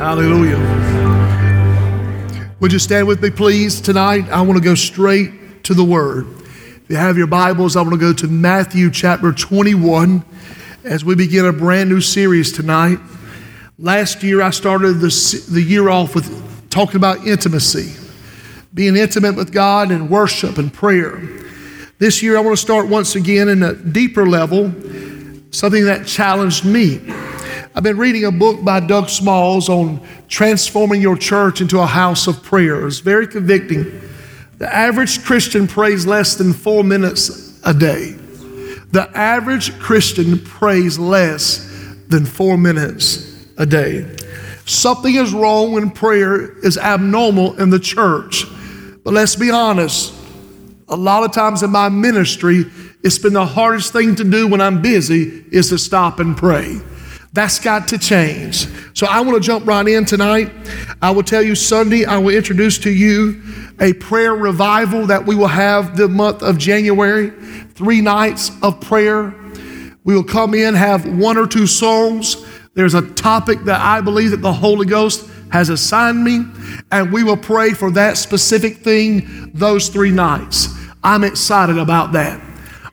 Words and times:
Hallelujah. 0.00 0.56
Would 2.58 2.72
you 2.72 2.78
stand 2.78 3.06
with 3.06 3.20
me, 3.22 3.28
please, 3.28 3.82
tonight? 3.82 4.30
I 4.30 4.40
want 4.40 4.56
to 4.56 4.64
go 4.64 4.74
straight 4.74 5.62
to 5.64 5.74
the 5.74 5.84
Word. 5.84 6.26
If 6.38 6.84
you 6.88 6.96
have 6.96 7.18
your 7.18 7.26
Bibles, 7.26 7.76
I 7.76 7.82
want 7.82 7.92
to 7.92 8.00
go 8.00 8.14
to 8.14 8.26
Matthew 8.26 8.90
chapter 8.90 9.30
21 9.30 10.24
as 10.84 11.04
we 11.04 11.14
begin 11.16 11.44
a 11.44 11.52
brand 11.52 11.90
new 11.90 12.00
series 12.00 12.50
tonight. 12.50 12.98
Last 13.78 14.22
year, 14.22 14.40
I 14.40 14.48
started 14.48 15.00
the, 15.00 15.44
the 15.50 15.60
year 15.60 15.90
off 15.90 16.14
with 16.14 16.70
talking 16.70 16.96
about 16.96 17.26
intimacy, 17.26 17.92
being 18.72 18.96
intimate 18.96 19.36
with 19.36 19.52
God 19.52 19.90
and 19.90 20.08
worship 20.08 20.56
and 20.56 20.72
prayer. 20.72 21.20
This 21.98 22.22
year, 22.22 22.38
I 22.38 22.40
want 22.40 22.56
to 22.56 22.62
start 22.62 22.88
once 22.88 23.16
again 23.16 23.50
in 23.50 23.62
a 23.62 23.74
deeper 23.74 24.26
level, 24.26 24.72
something 25.50 25.84
that 25.84 26.06
challenged 26.06 26.64
me. 26.64 27.02
I've 27.72 27.84
been 27.84 27.98
reading 27.98 28.24
a 28.24 28.32
book 28.32 28.64
by 28.64 28.80
Doug 28.80 29.08
Smalls 29.08 29.68
on 29.68 30.00
transforming 30.26 31.00
your 31.00 31.16
church 31.16 31.60
into 31.60 31.78
a 31.78 31.86
house 31.86 32.26
of 32.26 32.42
prayer. 32.42 32.84
It's 32.84 32.98
very 32.98 33.28
convicting. 33.28 34.00
The 34.58 34.74
average 34.74 35.24
Christian 35.24 35.68
prays 35.68 36.04
less 36.04 36.34
than 36.34 36.52
four 36.52 36.82
minutes 36.82 37.60
a 37.64 37.72
day. 37.72 38.16
The 38.90 39.08
average 39.14 39.78
Christian 39.78 40.40
prays 40.40 40.98
less 40.98 41.64
than 42.08 42.26
four 42.26 42.58
minutes 42.58 43.46
a 43.56 43.66
day. 43.66 44.16
Something 44.66 45.14
is 45.14 45.32
wrong 45.32 45.70
when 45.70 45.92
prayer 45.92 46.58
is 46.66 46.76
abnormal 46.76 47.56
in 47.60 47.70
the 47.70 47.78
church. 47.78 48.46
But 49.04 49.14
let's 49.14 49.36
be 49.36 49.52
honest, 49.52 50.12
a 50.88 50.96
lot 50.96 51.22
of 51.22 51.30
times 51.30 51.62
in 51.62 51.70
my 51.70 51.88
ministry, 51.88 52.64
it's 53.04 53.18
been 53.18 53.34
the 53.34 53.46
hardest 53.46 53.92
thing 53.92 54.16
to 54.16 54.24
do 54.24 54.48
when 54.48 54.60
I'm 54.60 54.82
busy 54.82 55.44
is 55.52 55.68
to 55.68 55.78
stop 55.78 56.18
and 56.18 56.36
pray. 56.36 56.80
That's 57.32 57.60
got 57.60 57.88
to 57.88 57.98
change. 57.98 58.66
So 58.94 59.06
I 59.06 59.20
want 59.20 59.34
to 59.34 59.40
jump 59.40 59.66
right 59.66 59.86
in 59.86 60.04
tonight. 60.04 60.50
I 61.00 61.10
will 61.10 61.22
tell 61.22 61.42
you 61.42 61.54
Sunday, 61.54 62.04
I 62.04 62.18
will 62.18 62.34
introduce 62.34 62.76
to 62.78 62.90
you 62.90 63.40
a 63.78 63.92
prayer 63.94 64.34
revival 64.34 65.06
that 65.06 65.24
we 65.24 65.36
will 65.36 65.46
have 65.46 65.96
the 65.96 66.08
month 66.08 66.42
of 66.42 66.58
January. 66.58 67.30
Three 67.74 68.00
nights 68.00 68.50
of 68.62 68.80
prayer. 68.80 69.34
We 70.02 70.14
will 70.14 70.24
come 70.24 70.54
in, 70.54 70.74
have 70.74 71.06
one 71.06 71.38
or 71.38 71.46
two 71.46 71.66
songs. 71.66 72.44
There's 72.74 72.94
a 72.94 73.08
topic 73.12 73.60
that 73.64 73.80
I 73.80 74.00
believe 74.00 74.32
that 74.32 74.42
the 74.42 74.52
Holy 74.52 74.86
Ghost 74.86 75.28
has 75.52 75.68
assigned 75.68 76.24
me, 76.24 76.44
and 76.90 77.12
we 77.12 77.24
will 77.24 77.36
pray 77.36 77.70
for 77.72 77.90
that 77.92 78.16
specific 78.16 78.78
thing 78.78 79.50
those 79.52 79.88
three 79.88 80.10
nights. 80.10 80.68
I'm 81.02 81.24
excited 81.24 81.78
about 81.78 82.12
that. 82.12 82.40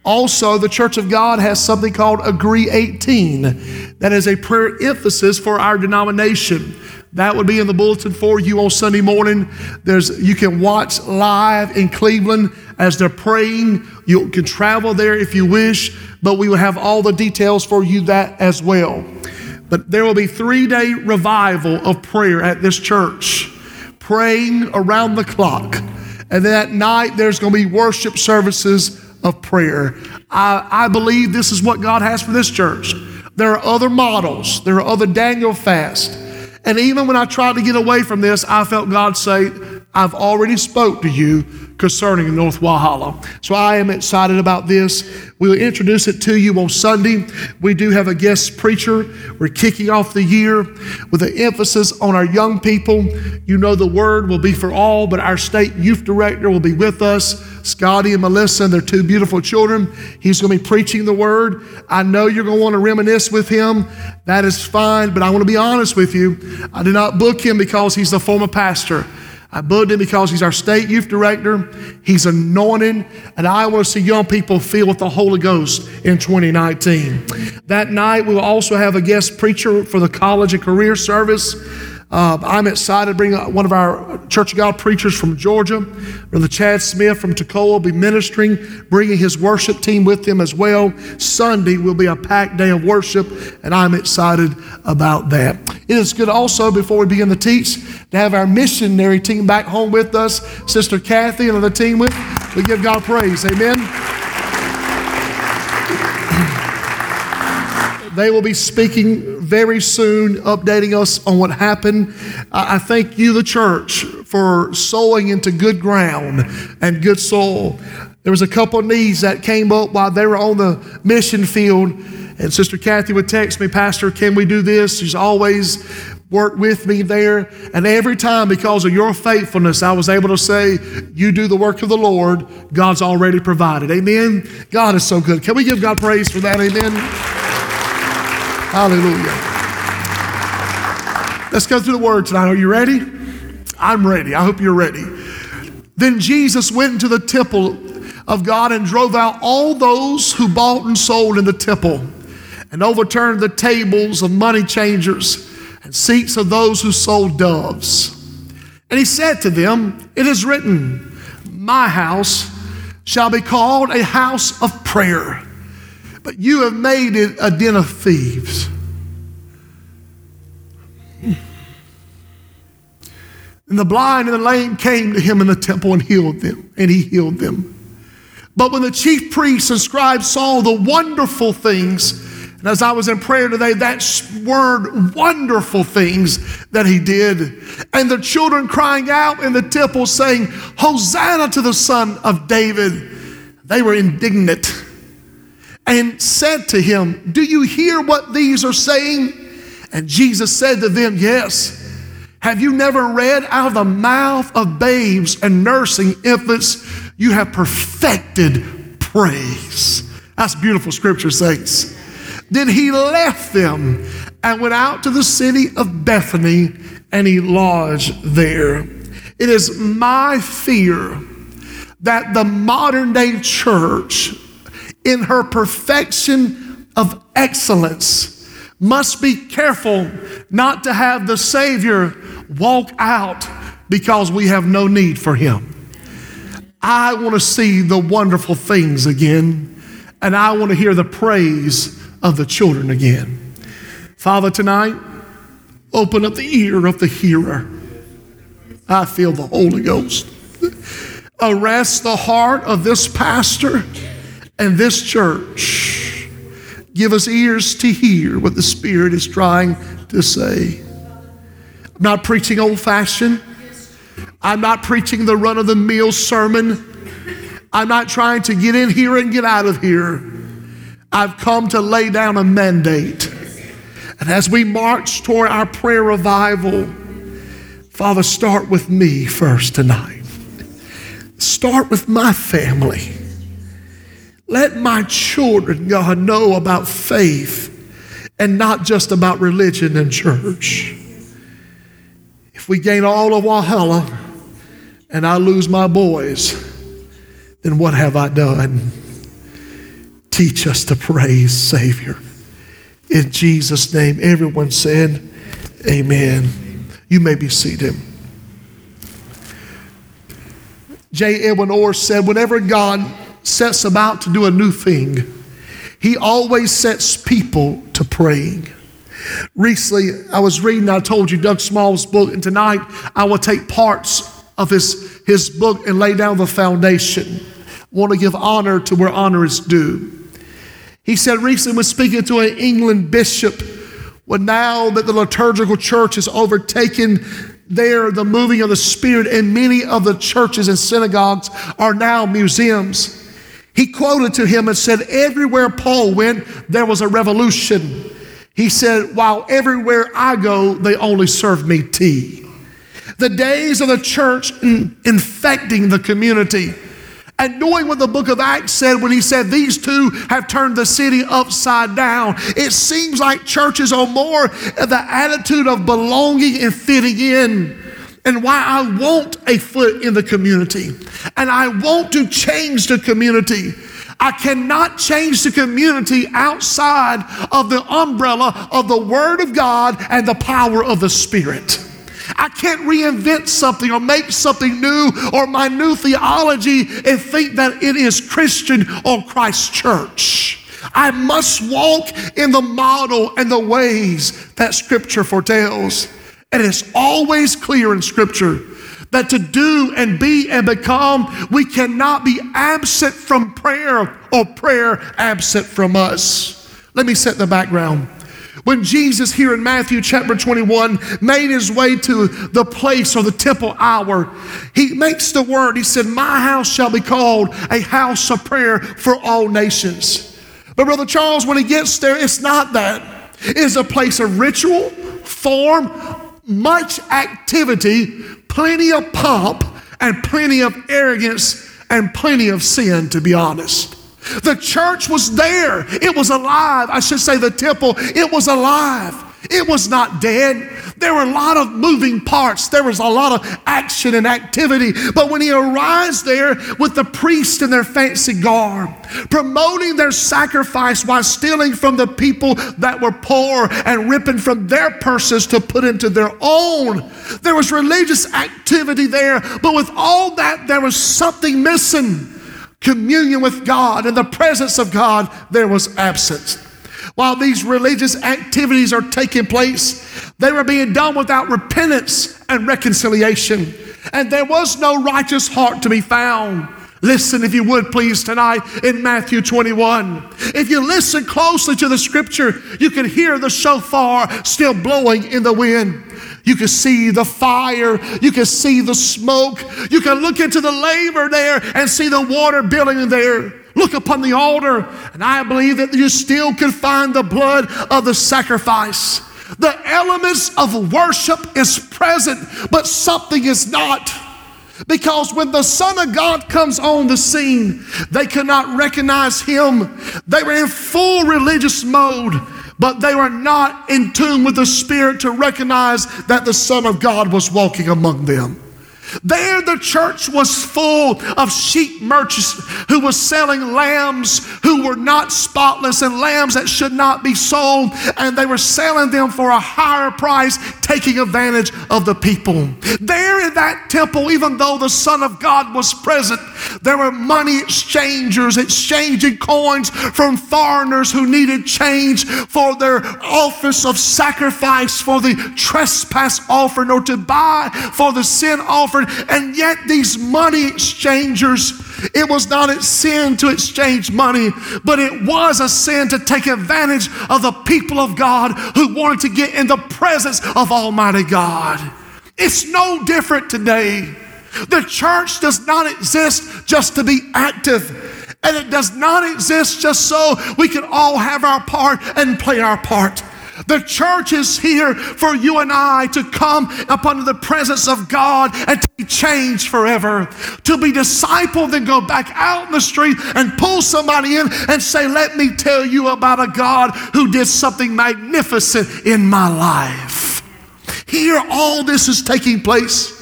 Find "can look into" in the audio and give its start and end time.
490.02-490.62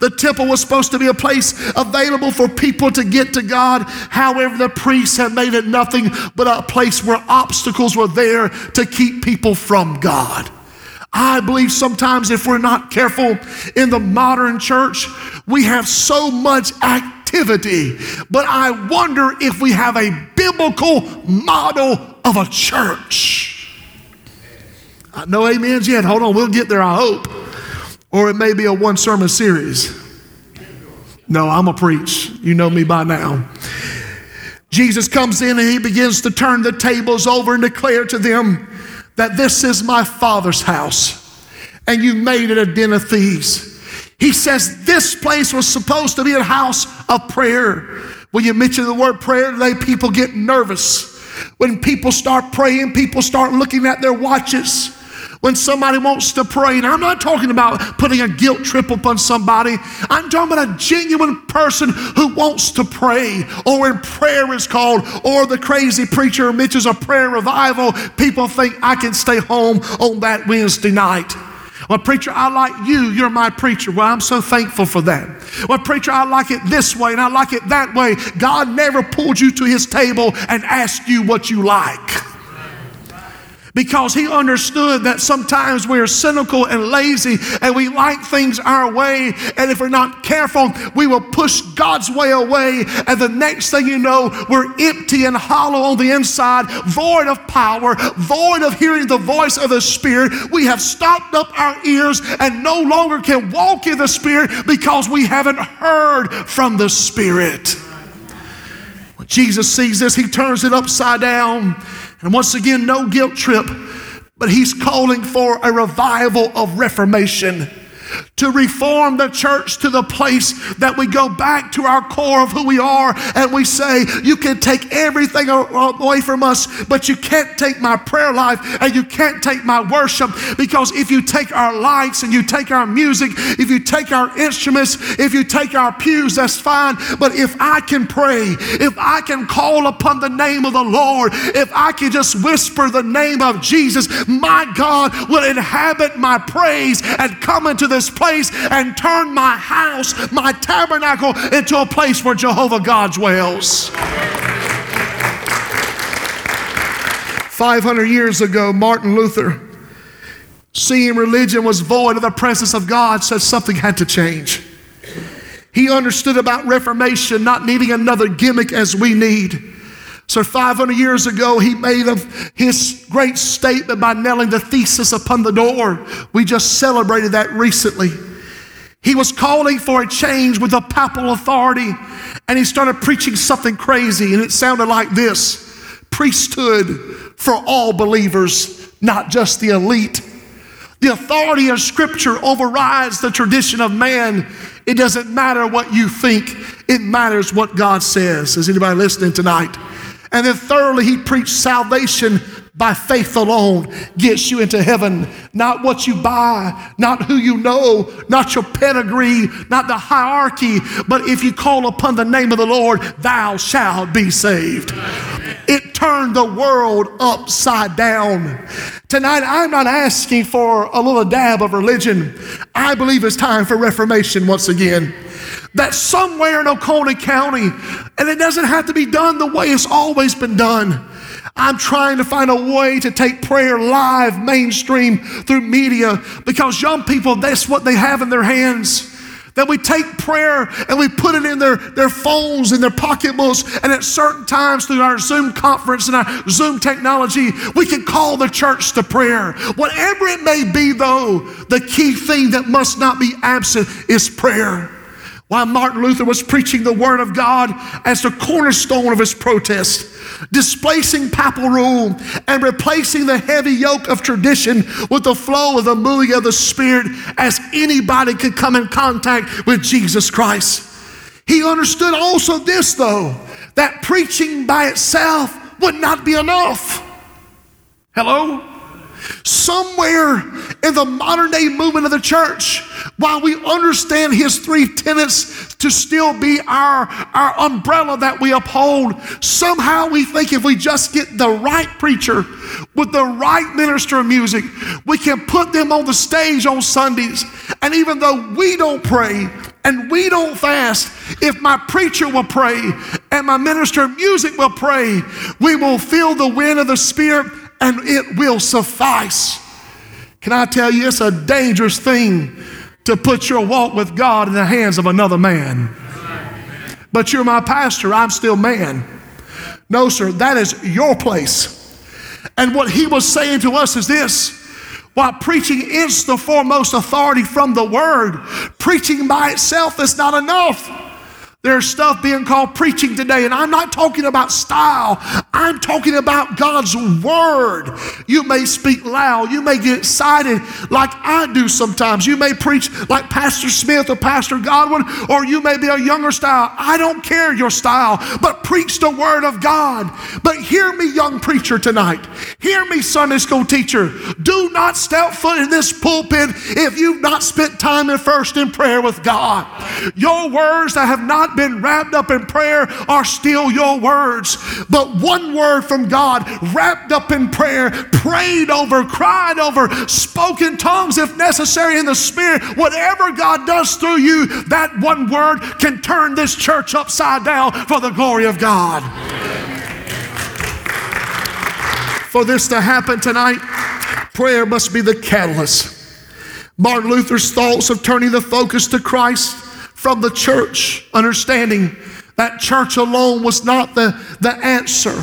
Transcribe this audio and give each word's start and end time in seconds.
The 0.00 0.10
temple 0.10 0.46
was 0.46 0.60
supposed 0.60 0.90
to 0.92 0.98
be 0.98 1.08
a 1.08 1.14
place 1.14 1.52
available 1.76 2.30
for 2.30 2.48
people 2.48 2.90
to 2.92 3.04
get 3.04 3.34
to 3.34 3.42
God. 3.42 3.82
However, 3.82 4.56
the 4.56 4.68
priests 4.68 5.16
had 5.16 5.32
made 5.32 5.54
it 5.54 5.66
nothing 5.66 6.10
but 6.34 6.46
a 6.46 6.62
place 6.62 7.04
where 7.04 7.22
obstacles 7.28 7.96
were 7.96 8.08
there 8.08 8.48
to 8.48 8.86
keep 8.86 9.22
people 9.22 9.54
from 9.54 10.00
God. 10.00 10.50
I 11.12 11.40
believe 11.40 11.70
sometimes 11.70 12.30
if 12.30 12.46
we're 12.46 12.56
not 12.56 12.90
careful 12.90 13.36
in 13.76 13.90
the 13.90 13.98
modern 13.98 14.58
church, 14.58 15.06
we 15.46 15.64
have 15.64 15.86
so 15.86 16.30
much 16.30 16.72
activity, 16.82 17.98
but 18.30 18.46
I 18.46 18.70
wonder 18.88 19.32
if 19.40 19.60
we 19.60 19.72
have 19.72 19.96
a 19.96 20.10
biblical 20.34 21.02
model 21.28 21.98
of 22.24 22.36
a 22.36 22.46
church. 22.46 23.68
No 25.28 25.46
amens 25.46 25.86
yet. 25.86 26.06
Hold 26.06 26.22
on, 26.22 26.34
we'll 26.34 26.48
get 26.48 26.70
there, 26.70 26.82
I 26.82 26.94
hope 26.94 27.41
or 28.12 28.28
it 28.28 28.34
may 28.34 28.52
be 28.52 28.66
a 28.66 28.72
one 28.72 28.96
sermon 28.96 29.28
series. 29.28 30.00
No, 31.26 31.48
I'm 31.48 31.66
a 31.66 31.74
preach. 31.74 32.30
You 32.42 32.54
know 32.54 32.68
me 32.68 32.84
by 32.84 33.04
now. 33.04 33.48
Jesus 34.68 35.08
comes 35.08 35.42
in 35.42 35.58
and 35.58 35.68
he 35.68 35.78
begins 35.78 36.20
to 36.22 36.30
turn 36.30 36.62
the 36.62 36.72
tables 36.72 37.26
over 37.26 37.54
and 37.54 37.62
declare 37.62 38.04
to 38.06 38.18
them 38.18 38.68
that 39.16 39.36
this 39.36 39.64
is 39.64 39.82
my 39.82 40.04
Father's 40.04 40.62
house, 40.62 41.46
and 41.86 42.02
you 42.02 42.14
made 42.14 42.50
it 42.50 42.58
a 42.58 42.66
den 42.66 42.92
of 42.92 43.08
thieves. 43.08 43.70
He 44.18 44.32
says 44.32 44.84
this 44.84 45.14
place 45.14 45.52
was 45.52 45.66
supposed 45.66 46.16
to 46.16 46.24
be 46.24 46.32
a 46.32 46.42
house 46.42 46.86
of 47.08 47.28
prayer. 47.28 47.80
When 48.30 48.44
you 48.44 48.54
mention 48.54 48.84
the 48.84 48.94
word 48.94 49.20
prayer 49.20 49.52
today, 49.52 49.74
people 49.74 50.10
get 50.10 50.34
nervous. 50.34 51.10
When 51.58 51.80
people 51.80 52.12
start 52.12 52.52
praying, 52.52 52.94
people 52.94 53.20
start 53.20 53.52
looking 53.52 53.86
at 53.86 54.00
their 54.00 54.12
watches 54.12 55.01
when 55.42 55.56
somebody 55.56 55.98
wants 55.98 56.32
to 56.32 56.44
pray. 56.44 56.78
And 56.78 56.86
I'm 56.86 57.00
not 57.00 57.20
talking 57.20 57.50
about 57.50 57.98
putting 57.98 58.20
a 58.20 58.28
guilt 58.28 58.64
trip 58.64 58.90
upon 58.90 59.18
somebody. 59.18 59.76
I'm 60.08 60.30
talking 60.30 60.52
about 60.52 60.68
a 60.68 60.78
genuine 60.78 61.42
person 61.46 61.90
who 61.90 62.34
wants 62.34 62.70
to 62.72 62.84
pray, 62.84 63.44
or 63.66 63.80
when 63.80 63.98
prayer 63.98 64.52
is 64.54 64.66
called, 64.66 65.02
or 65.24 65.46
the 65.46 65.58
crazy 65.58 66.06
preacher 66.06 66.52
mentions 66.52 66.86
a 66.86 66.94
prayer 66.94 67.28
revival, 67.28 67.92
people 68.16 68.46
think 68.46 68.76
I 68.82 68.94
can 68.94 69.12
stay 69.12 69.38
home 69.38 69.78
on 69.98 70.20
that 70.20 70.46
Wednesday 70.46 70.92
night. 70.92 71.34
Well, 71.90 71.98
preacher, 71.98 72.30
I 72.30 72.48
like 72.48 72.86
you. 72.86 73.10
You're 73.10 73.28
my 73.28 73.50
preacher. 73.50 73.90
Well, 73.90 74.06
I'm 74.06 74.20
so 74.20 74.40
thankful 74.40 74.86
for 74.86 75.02
that. 75.02 75.28
Well, 75.68 75.80
preacher, 75.80 76.12
I 76.12 76.24
like 76.24 76.52
it 76.52 76.60
this 76.66 76.94
way 76.94 77.10
and 77.10 77.20
I 77.20 77.26
like 77.26 77.52
it 77.52 77.68
that 77.68 77.92
way. 77.94 78.14
God 78.38 78.68
never 78.68 79.02
pulled 79.02 79.40
you 79.40 79.50
to 79.50 79.64
his 79.64 79.86
table 79.86 80.30
and 80.48 80.64
asked 80.64 81.08
you 81.08 81.24
what 81.24 81.50
you 81.50 81.64
like 81.64 82.31
because 83.74 84.12
he 84.12 84.30
understood 84.30 85.04
that 85.04 85.20
sometimes 85.20 85.88
we're 85.88 86.06
cynical 86.06 86.66
and 86.66 86.88
lazy 86.88 87.36
and 87.62 87.74
we 87.74 87.88
like 87.88 88.20
things 88.22 88.60
our 88.60 88.92
way. 88.92 89.32
And 89.56 89.70
if 89.70 89.80
we're 89.80 89.88
not 89.88 90.22
careful, 90.22 90.70
we 90.94 91.06
will 91.06 91.20
push 91.20 91.62
God's 91.62 92.10
way 92.10 92.32
away. 92.32 92.84
And 93.06 93.18
the 93.18 93.30
next 93.30 93.70
thing 93.70 93.86
you 93.86 93.98
know, 93.98 94.30
we're 94.50 94.74
empty 94.78 95.24
and 95.24 95.36
hollow 95.36 95.90
on 95.90 95.96
the 95.96 96.10
inside, 96.10 96.66
void 96.86 97.28
of 97.28 97.46
power, 97.46 97.94
void 98.16 98.62
of 98.62 98.78
hearing 98.78 99.06
the 99.06 99.18
voice 99.18 99.56
of 99.56 99.70
the 99.70 99.80
Spirit. 99.80 100.32
We 100.50 100.66
have 100.66 100.80
stopped 100.80 101.34
up 101.34 101.58
our 101.58 101.82
ears 101.86 102.20
and 102.40 102.62
no 102.62 102.82
longer 102.82 103.20
can 103.20 103.50
walk 103.50 103.86
in 103.86 103.96
the 103.96 104.08
Spirit 104.08 104.50
because 104.66 105.08
we 105.08 105.24
haven't 105.24 105.58
heard 105.58 106.28
from 106.28 106.76
the 106.76 106.90
Spirit. 106.90 107.70
When 109.16 109.28
Jesus 109.28 109.72
sees 109.74 110.00
this, 110.00 110.14
he 110.14 110.28
turns 110.28 110.62
it 110.64 110.74
upside 110.74 111.22
down 111.22 111.82
and 112.22 112.32
once 112.32 112.54
again, 112.54 112.86
no 112.86 113.08
guilt 113.08 113.36
trip, 113.36 113.66
but 114.38 114.48
he's 114.48 114.72
calling 114.72 115.22
for 115.22 115.58
a 115.62 115.72
revival 115.72 116.56
of 116.56 116.78
reformation 116.78 117.68
to 118.36 118.50
reform 118.50 119.16
the 119.16 119.28
church 119.28 119.78
to 119.78 119.90
the 119.90 120.02
place 120.02 120.76
that 120.76 120.96
we 120.96 121.06
go 121.06 121.28
back 121.28 121.72
to 121.72 121.84
our 121.84 122.02
core 122.08 122.42
of 122.42 122.52
who 122.52 122.66
we 122.66 122.78
are 122.78 123.14
and 123.34 123.52
we 123.52 123.64
say, 123.64 124.04
You 124.22 124.36
can 124.36 124.60
take 124.60 124.92
everything 124.92 125.48
away 125.48 126.20
from 126.20 126.42
us, 126.42 126.84
but 126.84 127.08
you 127.08 127.16
can't 127.16 127.58
take 127.58 127.80
my 127.80 127.96
prayer 127.96 128.32
life 128.32 128.60
and 128.80 128.94
you 128.94 129.04
can't 129.04 129.42
take 129.42 129.64
my 129.64 129.80
worship 129.80 130.30
because 130.56 130.92
if 130.92 131.10
you 131.10 131.22
take 131.22 131.54
our 131.54 131.74
lights 131.78 132.22
and 132.22 132.32
you 132.32 132.42
take 132.42 132.70
our 132.70 132.86
music, 132.86 133.32
if 133.36 133.70
you 133.70 133.80
take 133.80 134.12
our 134.12 134.36
instruments, 134.38 134.96
if 135.18 135.32
you 135.32 135.44
take 135.44 135.74
our 135.74 135.92
pews, 135.92 136.36
that's 136.36 136.60
fine. 136.60 136.96
But 137.18 137.34
if 137.34 137.56
I 137.60 137.80
can 137.80 138.06
pray, 138.06 138.56
if 138.58 138.94
I 138.98 139.20
can 139.20 139.46
call 139.46 139.86
upon 139.86 140.20
the 140.20 140.28
name 140.28 140.64
of 140.64 140.72
the 140.72 140.82
Lord, 140.82 141.32
if 141.34 141.70
I 141.74 141.92
can 141.92 142.10
just 142.10 142.42
whisper 142.42 142.90
the 142.90 143.02
name 143.02 143.42
of 143.42 143.60
Jesus, 143.60 144.26
my 144.26 144.70
God 144.74 145.12
will 145.28 145.48
inhabit 145.48 146.16
my 146.16 146.38
praise 146.38 147.02
and 147.18 147.40
come 147.40 147.66
into 147.66 147.86
this 147.86 148.01
place 148.10 148.42
place 148.42 148.50
and 148.70 148.96
turn 148.96 149.34
my 149.34 149.56
house, 149.56 150.14
my 150.32 150.52
tabernacle, 150.52 151.36
into 151.52 151.78
a 151.80 151.86
place 151.86 152.24
where 152.24 152.34
Jehovah 152.34 152.80
God 152.80 153.12
dwells. 153.12 153.88
500 157.50 158.04
years 158.04 158.40
ago, 158.40 158.72
Martin 158.72 159.14
Luther, 159.14 159.60
seeing 160.72 161.14
religion 161.14 161.64
was 161.64 161.80
void 161.80 162.16
of 162.16 162.22
the 162.22 162.30
presence 162.30 162.74
of 162.74 162.86
God, 162.86 163.22
said 163.22 163.42
something 163.42 163.76
had 163.76 163.98
to 163.98 164.06
change. 164.06 164.62
He 165.72 165.90
understood 165.90 166.36
about 166.36 166.66
Reformation 166.66 167.44
not 167.44 167.64
needing 167.64 167.92
another 167.92 168.28
gimmick 168.28 168.72
as 168.72 168.96
we 168.96 169.14
need. 169.14 169.72
So, 170.32 170.42
500 170.42 170.94
years 170.94 171.26
ago, 171.26 171.58
he 171.58 171.74
made 171.74 172.06
his 172.54 173.04
great 173.10 173.36
statement 173.36 174.00
by 174.00 174.14
nailing 174.14 174.48
the 174.48 174.60
thesis 174.60 175.12
upon 175.12 175.42
the 175.42 175.50
door. 175.50 176.06
We 176.32 176.46
just 176.46 176.78
celebrated 176.78 177.32
that 177.32 177.50
recently. 177.50 178.08
He 179.02 179.14
was 179.14 179.30
calling 179.30 179.78
for 179.78 180.00
a 180.00 180.08
change 180.08 180.58
with 180.58 180.70
the 180.70 180.80
papal 180.80 181.34
authority, 181.34 181.90
and 182.48 182.56
he 182.56 182.64
started 182.64 183.02
preaching 183.02 183.36
something 183.36 183.76
crazy, 183.76 184.32
and 184.32 184.42
it 184.42 184.52
sounded 184.52 184.86
like 184.86 185.10
this 185.10 186.00
priesthood 186.08 187.34
for 187.36 187.52
all 187.66 187.92
believers, 187.92 188.90
not 189.02 189.28
just 189.28 189.60
the 189.60 189.68
elite. 189.68 190.22
The 191.00 191.12
authority 191.12 191.68
of 191.68 191.78
Scripture 191.78 192.42
overrides 192.42 193.20
the 193.20 193.30
tradition 193.30 193.82
of 193.82 193.92
man. 193.92 194.50
It 194.86 194.94
doesn't 194.94 195.28
matter 195.28 195.66
what 195.66 195.92
you 195.92 196.08
think, 196.08 196.56
it 196.88 197.02
matters 197.02 197.52
what 197.52 197.76
God 197.76 198.02
says. 198.02 198.56
Is 198.56 198.70
anybody 198.70 198.96
listening 198.96 199.34
tonight? 199.34 199.76
And 200.32 200.46
then, 200.46 200.54
thirdly, 200.54 201.04
he 201.04 201.18
preached 201.18 201.52
salvation 201.52 202.40
by 202.74 202.94
faith 202.94 203.36
alone 203.36 203.92
gets 204.16 204.50
you 204.50 204.60
into 204.60 204.82
heaven. 204.82 205.28
Not 205.52 205.84
what 205.84 206.06
you 206.06 206.20
buy, 206.22 206.94
not 206.98 207.22
who 207.24 207.36
you 207.36 207.58
know, 207.58 208.10
not 208.30 208.54
your 208.54 208.64
pedigree, 208.64 209.46
not 209.68 209.88
the 209.88 209.98
hierarchy, 209.98 210.78
but 211.06 211.22
if 211.28 211.44
you 211.44 211.52
call 211.52 211.86
upon 211.86 212.16
the 212.16 212.24
name 212.24 212.50
of 212.50 212.58
the 212.58 212.66
Lord, 212.66 213.02
thou 213.18 213.58
shalt 213.58 214.14
be 214.14 214.30
saved. 214.30 214.90
It 215.68 215.94
turned 215.94 216.34
the 216.34 216.44
world 216.44 217.08
upside 217.20 217.94
down. 217.94 218.66
Tonight, 219.08 219.42
I'm 219.44 219.70
not 219.70 219.86
asking 219.86 220.44
for 220.44 220.84
a 220.84 221.00
little 221.00 221.26
dab 221.26 221.62
of 221.62 221.74
religion. 221.74 222.34
I 222.74 222.94
believe 222.94 223.22
it's 223.22 223.36
time 223.36 223.66
for 223.66 223.76
reformation 223.76 224.46
once 224.46 224.68
again. 224.68 225.14
That 225.74 225.94
somewhere 225.94 226.60
in 226.60 226.68
Oconee 226.68 227.14
County, 227.14 227.70
and 228.18 228.28
it 228.28 228.38
doesn't 228.38 228.64
have 228.66 228.86
to 228.86 228.92
be 228.92 229.06
done 229.06 229.38
the 229.38 229.46
way 229.46 229.68
it's 229.68 229.86
always 229.86 230.34
been 230.34 230.56
done. 230.56 231.08
I'm 231.56 231.78
trying 231.78 232.18
to 232.18 232.24
find 232.24 232.50
a 232.50 232.74
way 232.74 233.00
to 233.00 233.10
take 233.10 233.42
prayer 233.42 233.78
live, 233.78 234.42
mainstream, 234.42 235.18
through 235.18 235.62
media, 235.62 236.20
because 236.46 236.80
young 236.80 237.04
people, 237.04 237.36
that's 237.36 237.68
what 237.68 237.84
they 237.84 237.94
have 237.94 238.22
in 238.22 238.30
their 238.30 238.42
hands. 238.42 239.10
That 239.54 239.68
we 239.68 239.76
take 239.76 240.16
prayer 240.16 240.62
and 240.88 240.98
we 240.98 241.10
put 241.10 241.34
it 241.34 241.44
in 241.44 241.58
their, 241.58 241.76
their 241.76 242.08
phones, 242.08 242.72
in 242.72 242.80
their 242.80 242.90
pocketbooks, 242.90 243.64
and 243.82 243.92
at 243.92 244.02
certain 244.02 244.46
times 244.46 244.86
through 244.86 245.02
our 245.02 245.18
Zoom 245.18 245.52
conference 245.52 246.06
and 246.06 246.16
our 246.16 246.48
Zoom 246.48 246.80
technology, 246.80 247.50
we 247.74 247.84
can 247.84 248.02
call 248.04 248.38
the 248.38 248.48
church 248.48 248.92
to 248.92 249.02
prayer. 249.02 249.52
Whatever 249.76 250.26
it 250.28 250.42
may 250.42 250.70
be, 250.72 250.92
though, 250.92 251.40
the 251.68 251.80
key 251.80 252.14
thing 252.14 252.50
that 252.52 252.66
must 252.66 252.98
not 252.98 253.20
be 253.20 253.34
absent 253.42 253.88
is 254.08 254.30
prayer. 254.30 254.90
While 255.52 255.66
Martin 255.66 256.00
Luther 256.00 256.24
was 256.24 256.42
preaching 256.42 256.82
the 256.82 256.94
Word 256.94 257.20
of 257.20 257.36
God 257.36 257.68
as 258.06 258.22
the 258.22 258.30
cornerstone 258.30 259.12
of 259.12 259.18
his 259.18 259.34
protest, 259.34 260.10
displacing 260.50 261.28
papal 261.28 261.68
rule 261.68 262.16
and 262.48 262.62
replacing 262.62 263.26
the 263.26 263.36
heavy 263.36 263.72
yoke 263.72 264.08
of 264.08 264.22
tradition 264.22 264.76
with 265.10 265.24
the 265.24 265.34
flow 265.34 265.76
of 265.76 265.84
the 265.84 265.94
moving 265.94 266.34
of 266.34 266.42
the 266.42 266.52
Spirit 266.52 267.06
as 267.36 267.60
anybody 267.74 268.32
could 268.32 268.56
come 268.56 268.76
in 268.76 268.88
contact 268.88 269.66
with 269.66 269.82
Jesus 269.82 270.30
Christ. 270.30 270.88
He 271.46 271.62
understood 271.62 272.14
also 272.14 272.56
this, 272.56 272.94
though, 272.94 273.36
that 273.74 274.00
preaching 274.00 274.66
by 274.66 274.86
itself 274.86 275.78
would 275.80 275.96
not 275.96 276.24
be 276.24 276.32
enough. 276.32 277.06
Hello? 278.14 278.71
Somewhere 279.44 280.38
in 280.82 280.94
the 280.94 281.04
modern 281.04 281.50
day 281.50 281.68
movement 281.68 282.06
of 282.06 282.12
the 282.12 282.20
church, 282.20 282.80
while 283.18 283.40
we 283.40 283.54
understand 283.64 284.34
his 284.34 284.58
three 284.58 284.88
tenets 284.94 285.74
to 285.76 285.90
still 285.90 286.38
be 286.38 286.60
our, 286.66 287.06
our 287.34 287.58
umbrella 287.60 288.18
that 288.18 288.40
we 288.40 288.52
uphold, 288.52 289.20
somehow 289.40 290.08
we 290.08 290.24
think 290.24 290.52
if 290.52 290.64
we 290.64 290.76
just 290.76 291.12
get 291.12 291.38
the 291.38 291.48
right 291.48 291.88
preacher 291.98 292.44
with 292.94 293.12
the 293.12 293.24
right 293.24 293.74
minister 293.74 294.18
of 294.18 294.26
music, 294.26 294.64
we 295.06 295.18
can 295.18 295.46
put 295.46 295.72
them 295.72 295.92
on 295.92 296.04
the 296.04 296.14
stage 296.14 296.66
on 296.66 296.82
Sundays. 296.82 297.44
And 297.80 297.94
even 297.94 298.18
though 298.18 298.54
we 298.56 298.76
don't 298.76 299.02
pray, 299.02 299.48
and 299.84 300.10
we 300.10 300.28
don't 300.28 300.56
fast, 300.56 301.10
if 301.42 301.60
my 301.60 301.76
preacher 301.88 302.28
will 302.28 302.44
pray 302.44 302.92
and 303.32 303.46
my 303.46 303.56
minister 303.56 304.02
of 304.02 304.16
music 304.16 304.56
will 304.56 304.70
pray, 304.70 305.20
we 305.60 305.76
will 305.76 305.98
feel 305.98 306.34
the 306.34 306.46
wind 306.46 306.78
of 306.78 306.86
the 306.86 306.96
Spirit 306.96 307.46
and 307.82 308.08
it 308.08 308.38
will 308.38 308.60
suffice. 308.60 309.58
Can 310.40 310.52
I 310.52 310.66
tell 310.66 310.90
you, 310.90 311.08
it's 311.08 311.20
a 311.20 311.32
dangerous 311.32 311.98
thing 311.98 312.62
to 313.04 313.16
put 313.16 313.50
your 313.50 313.66
walk 313.66 313.92
with 313.92 314.14
God 314.16 314.46
in 314.46 314.54
the 314.54 314.64
hands 314.64 314.98
of 314.98 315.06
another 315.06 315.36
man. 315.36 315.94
But 317.12 317.32
you're 317.32 317.44
my 317.44 317.60
pastor, 317.60 318.14
I'm 318.14 318.30
still 318.30 318.54
man. 318.54 319.04
No, 319.90 320.08
sir, 320.08 320.30
that 320.32 320.56
is 320.56 320.80
your 320.82 321.16
place. 321.16 321.78
And 322.56 322.72
what 322.72 322.88
he 322.88 323.06
was 323.06 323.30
saying 323.30 323.60
to 323.60 323.72
us 323.72 323.96
is 323.96 324.06
this 324.06 324.60
while 325.14 325.32
preaching 325.34 325.82
is 325.84 326.24
the 326.24 326.38
foremost 326.38 326.94
authority 326.94 327.42
from 327.42 327.74
the 327.74 327.84
word, 327.84 328.36
preaching 328.78 329.26
by 329.26 329.50
itself 329.50 329.98
is 330.00 330.16
not 330.16 330.34
enough. 330.34 330.88
There's 331.64 331.86
stuff 331.86 332.24
being 332.24 332.44
called 332.44 332.74
preaching 332.74 333.14
today, 333.14 333.44
and 333.44 333.54
I'm 333.54 333.70
not 333.70 333.92
talking 333.92 334.24
about 334.24 334.50
style. 334.50 335.18
I'm 335.52 335.78
talking 335.78 336.16
about 336.16 336.56
God's 336.56 336.96
word. 336.96 337.96
You 338.26 338.42
may 338.42 338.64
speak 338.64 339.04
loud. 339.04 339.52
You 339.52 339.62
may 339.62 339.78
get 339.78 339.98
excited 339.98 340.60
like 340.90 341.10
I 341.14 341.48
do 341.54 341.68
sometimes. 341.68 342.26
You 342.26 342.36
may 342.36 342.52
preach 342.52 342.90
like 343.08 343.30
Pastor 343.30 343.68
Smith 343.68 344.10
or 344.10 344.16
Pastor 344.16 344.58
Godwin, 344.58 345.04
or 345.30 345.44
you 345.44 345.62
may 345.62 345.78
be 345.78 345.86
a 345.86 345.98
younger 345.98 346.32
style. 346.32 346.74
I 346.76 346.96
don't 346.96 347.22
care 347.22 347.54
your 347.54 347.70
style, 347.70 348.18
but 348.40 348.64
preach 348.64 348.98
the 348.98 349.10
word 349.10 349.44
of 349.44 349.60
God. 349.60 350.10
But 350.42 350.56
hear 350.56 350.92
me, 350.92 351.14
young 351.14 351.38
preacher, 351.38 351.78
tonight. 351.78 352.26
Hear 352.58 352.84
me, 352.86 353.02
Sunday 353.02 353.38
school 353.38 353.64
teacher. 353.64 354.10
Do 354.42 354.70
not 354.70 354.96
step 354.96 355.32
foot 355.32 355.58
in 355.58 355.70
this 355.70 355.92
pulpit 355.92 356.50
if 356.70 356.98
you've 356.98 357.20
not 357.20 357.44
spent 357.44 357.78
time 357.78 358.10
in 358.10 358.18
first 358.18 358.56
in 358.56 358.72
prayer 358.72 359.00
with 359.00 359.22
God. 359.22 359.64
Your 360.16 360.50
words 360.50 360.94
that 360.94 361.06
have 361.06 361.22
not 361.22 361.51
been 361.56 361.82
wrapped 361.82 362.14
up 362.14 362.30
in 362.30 362.46
prayer 362.46 362.82
are 363.08 363.24
still 363.24 363.70
your 363.70 363.98
words. 363.98 364.56
But 364.88 365.16
one 365.16 365.54
word 365.54 365.82
from 365.82 366.08
God, 366.08 366.48
wrapped 366.74 367.12
up 367.12 367.30
in 367.32 367.48
prayer, 367.48 367.90
prayed 368.12 368.70
over, 368.70 369.04
cried 369.04 369.58
over, 369.58 369.88
spoken 370.08 370.76
tongues 370.76 371.18
if 371.18 371.36
necessary 371.36 371.98
in 371.98 372.06
the 372.06 372.14
Spirit, 372.14 372.62
whatever 372.76 373.32
God 373.32 373.66
does 373.66 373.96
through 373.96 374.18
you, 374.18 374.46
that 374.64 374.98
one 375.00 375.30
word 375.30 375.60
can 375.78 376.00
turn 376.00 376.34
this 376.34 376.54
church 376.54 376.94
upside 376.94 377.44
down 377.44 377.72
for 377.86 378.00
the 378.00 378.10
glory 378.10 378.46
of 378.46 378.58
God. 378.58 379.02
For 382.30 382.44
this 382.44 382.68
to 382.68 382.80
happen 382.80 383.20
tonight, 383.20 383.58
prayer 384.32 384.64
must 384.64 384.92
be 384.94 385.02
the 385.02 385.14
catalyst. 385.14 385.98
Martin 386.78 387.10
Luther's 387.10 387.52
thoughts 387.52 387.90
of 387.90 388.02
turning 388.02 388.32
the 388.32 388.40
focus 388.40 388.86
to 388.88 388.98
Christ 388.98 389.71
from 390.02 390.20
the 390.20 390.30
church, 390.30 391.06
understanding 391.14 391.94
that 392.34 392.58
church 392.58 392.96
alone 392.96 393.40
was 393.44 393.64
not 393.64 393.94
the, 393.94 394.10
the 394.40 394.50
answer. 394.50 395.14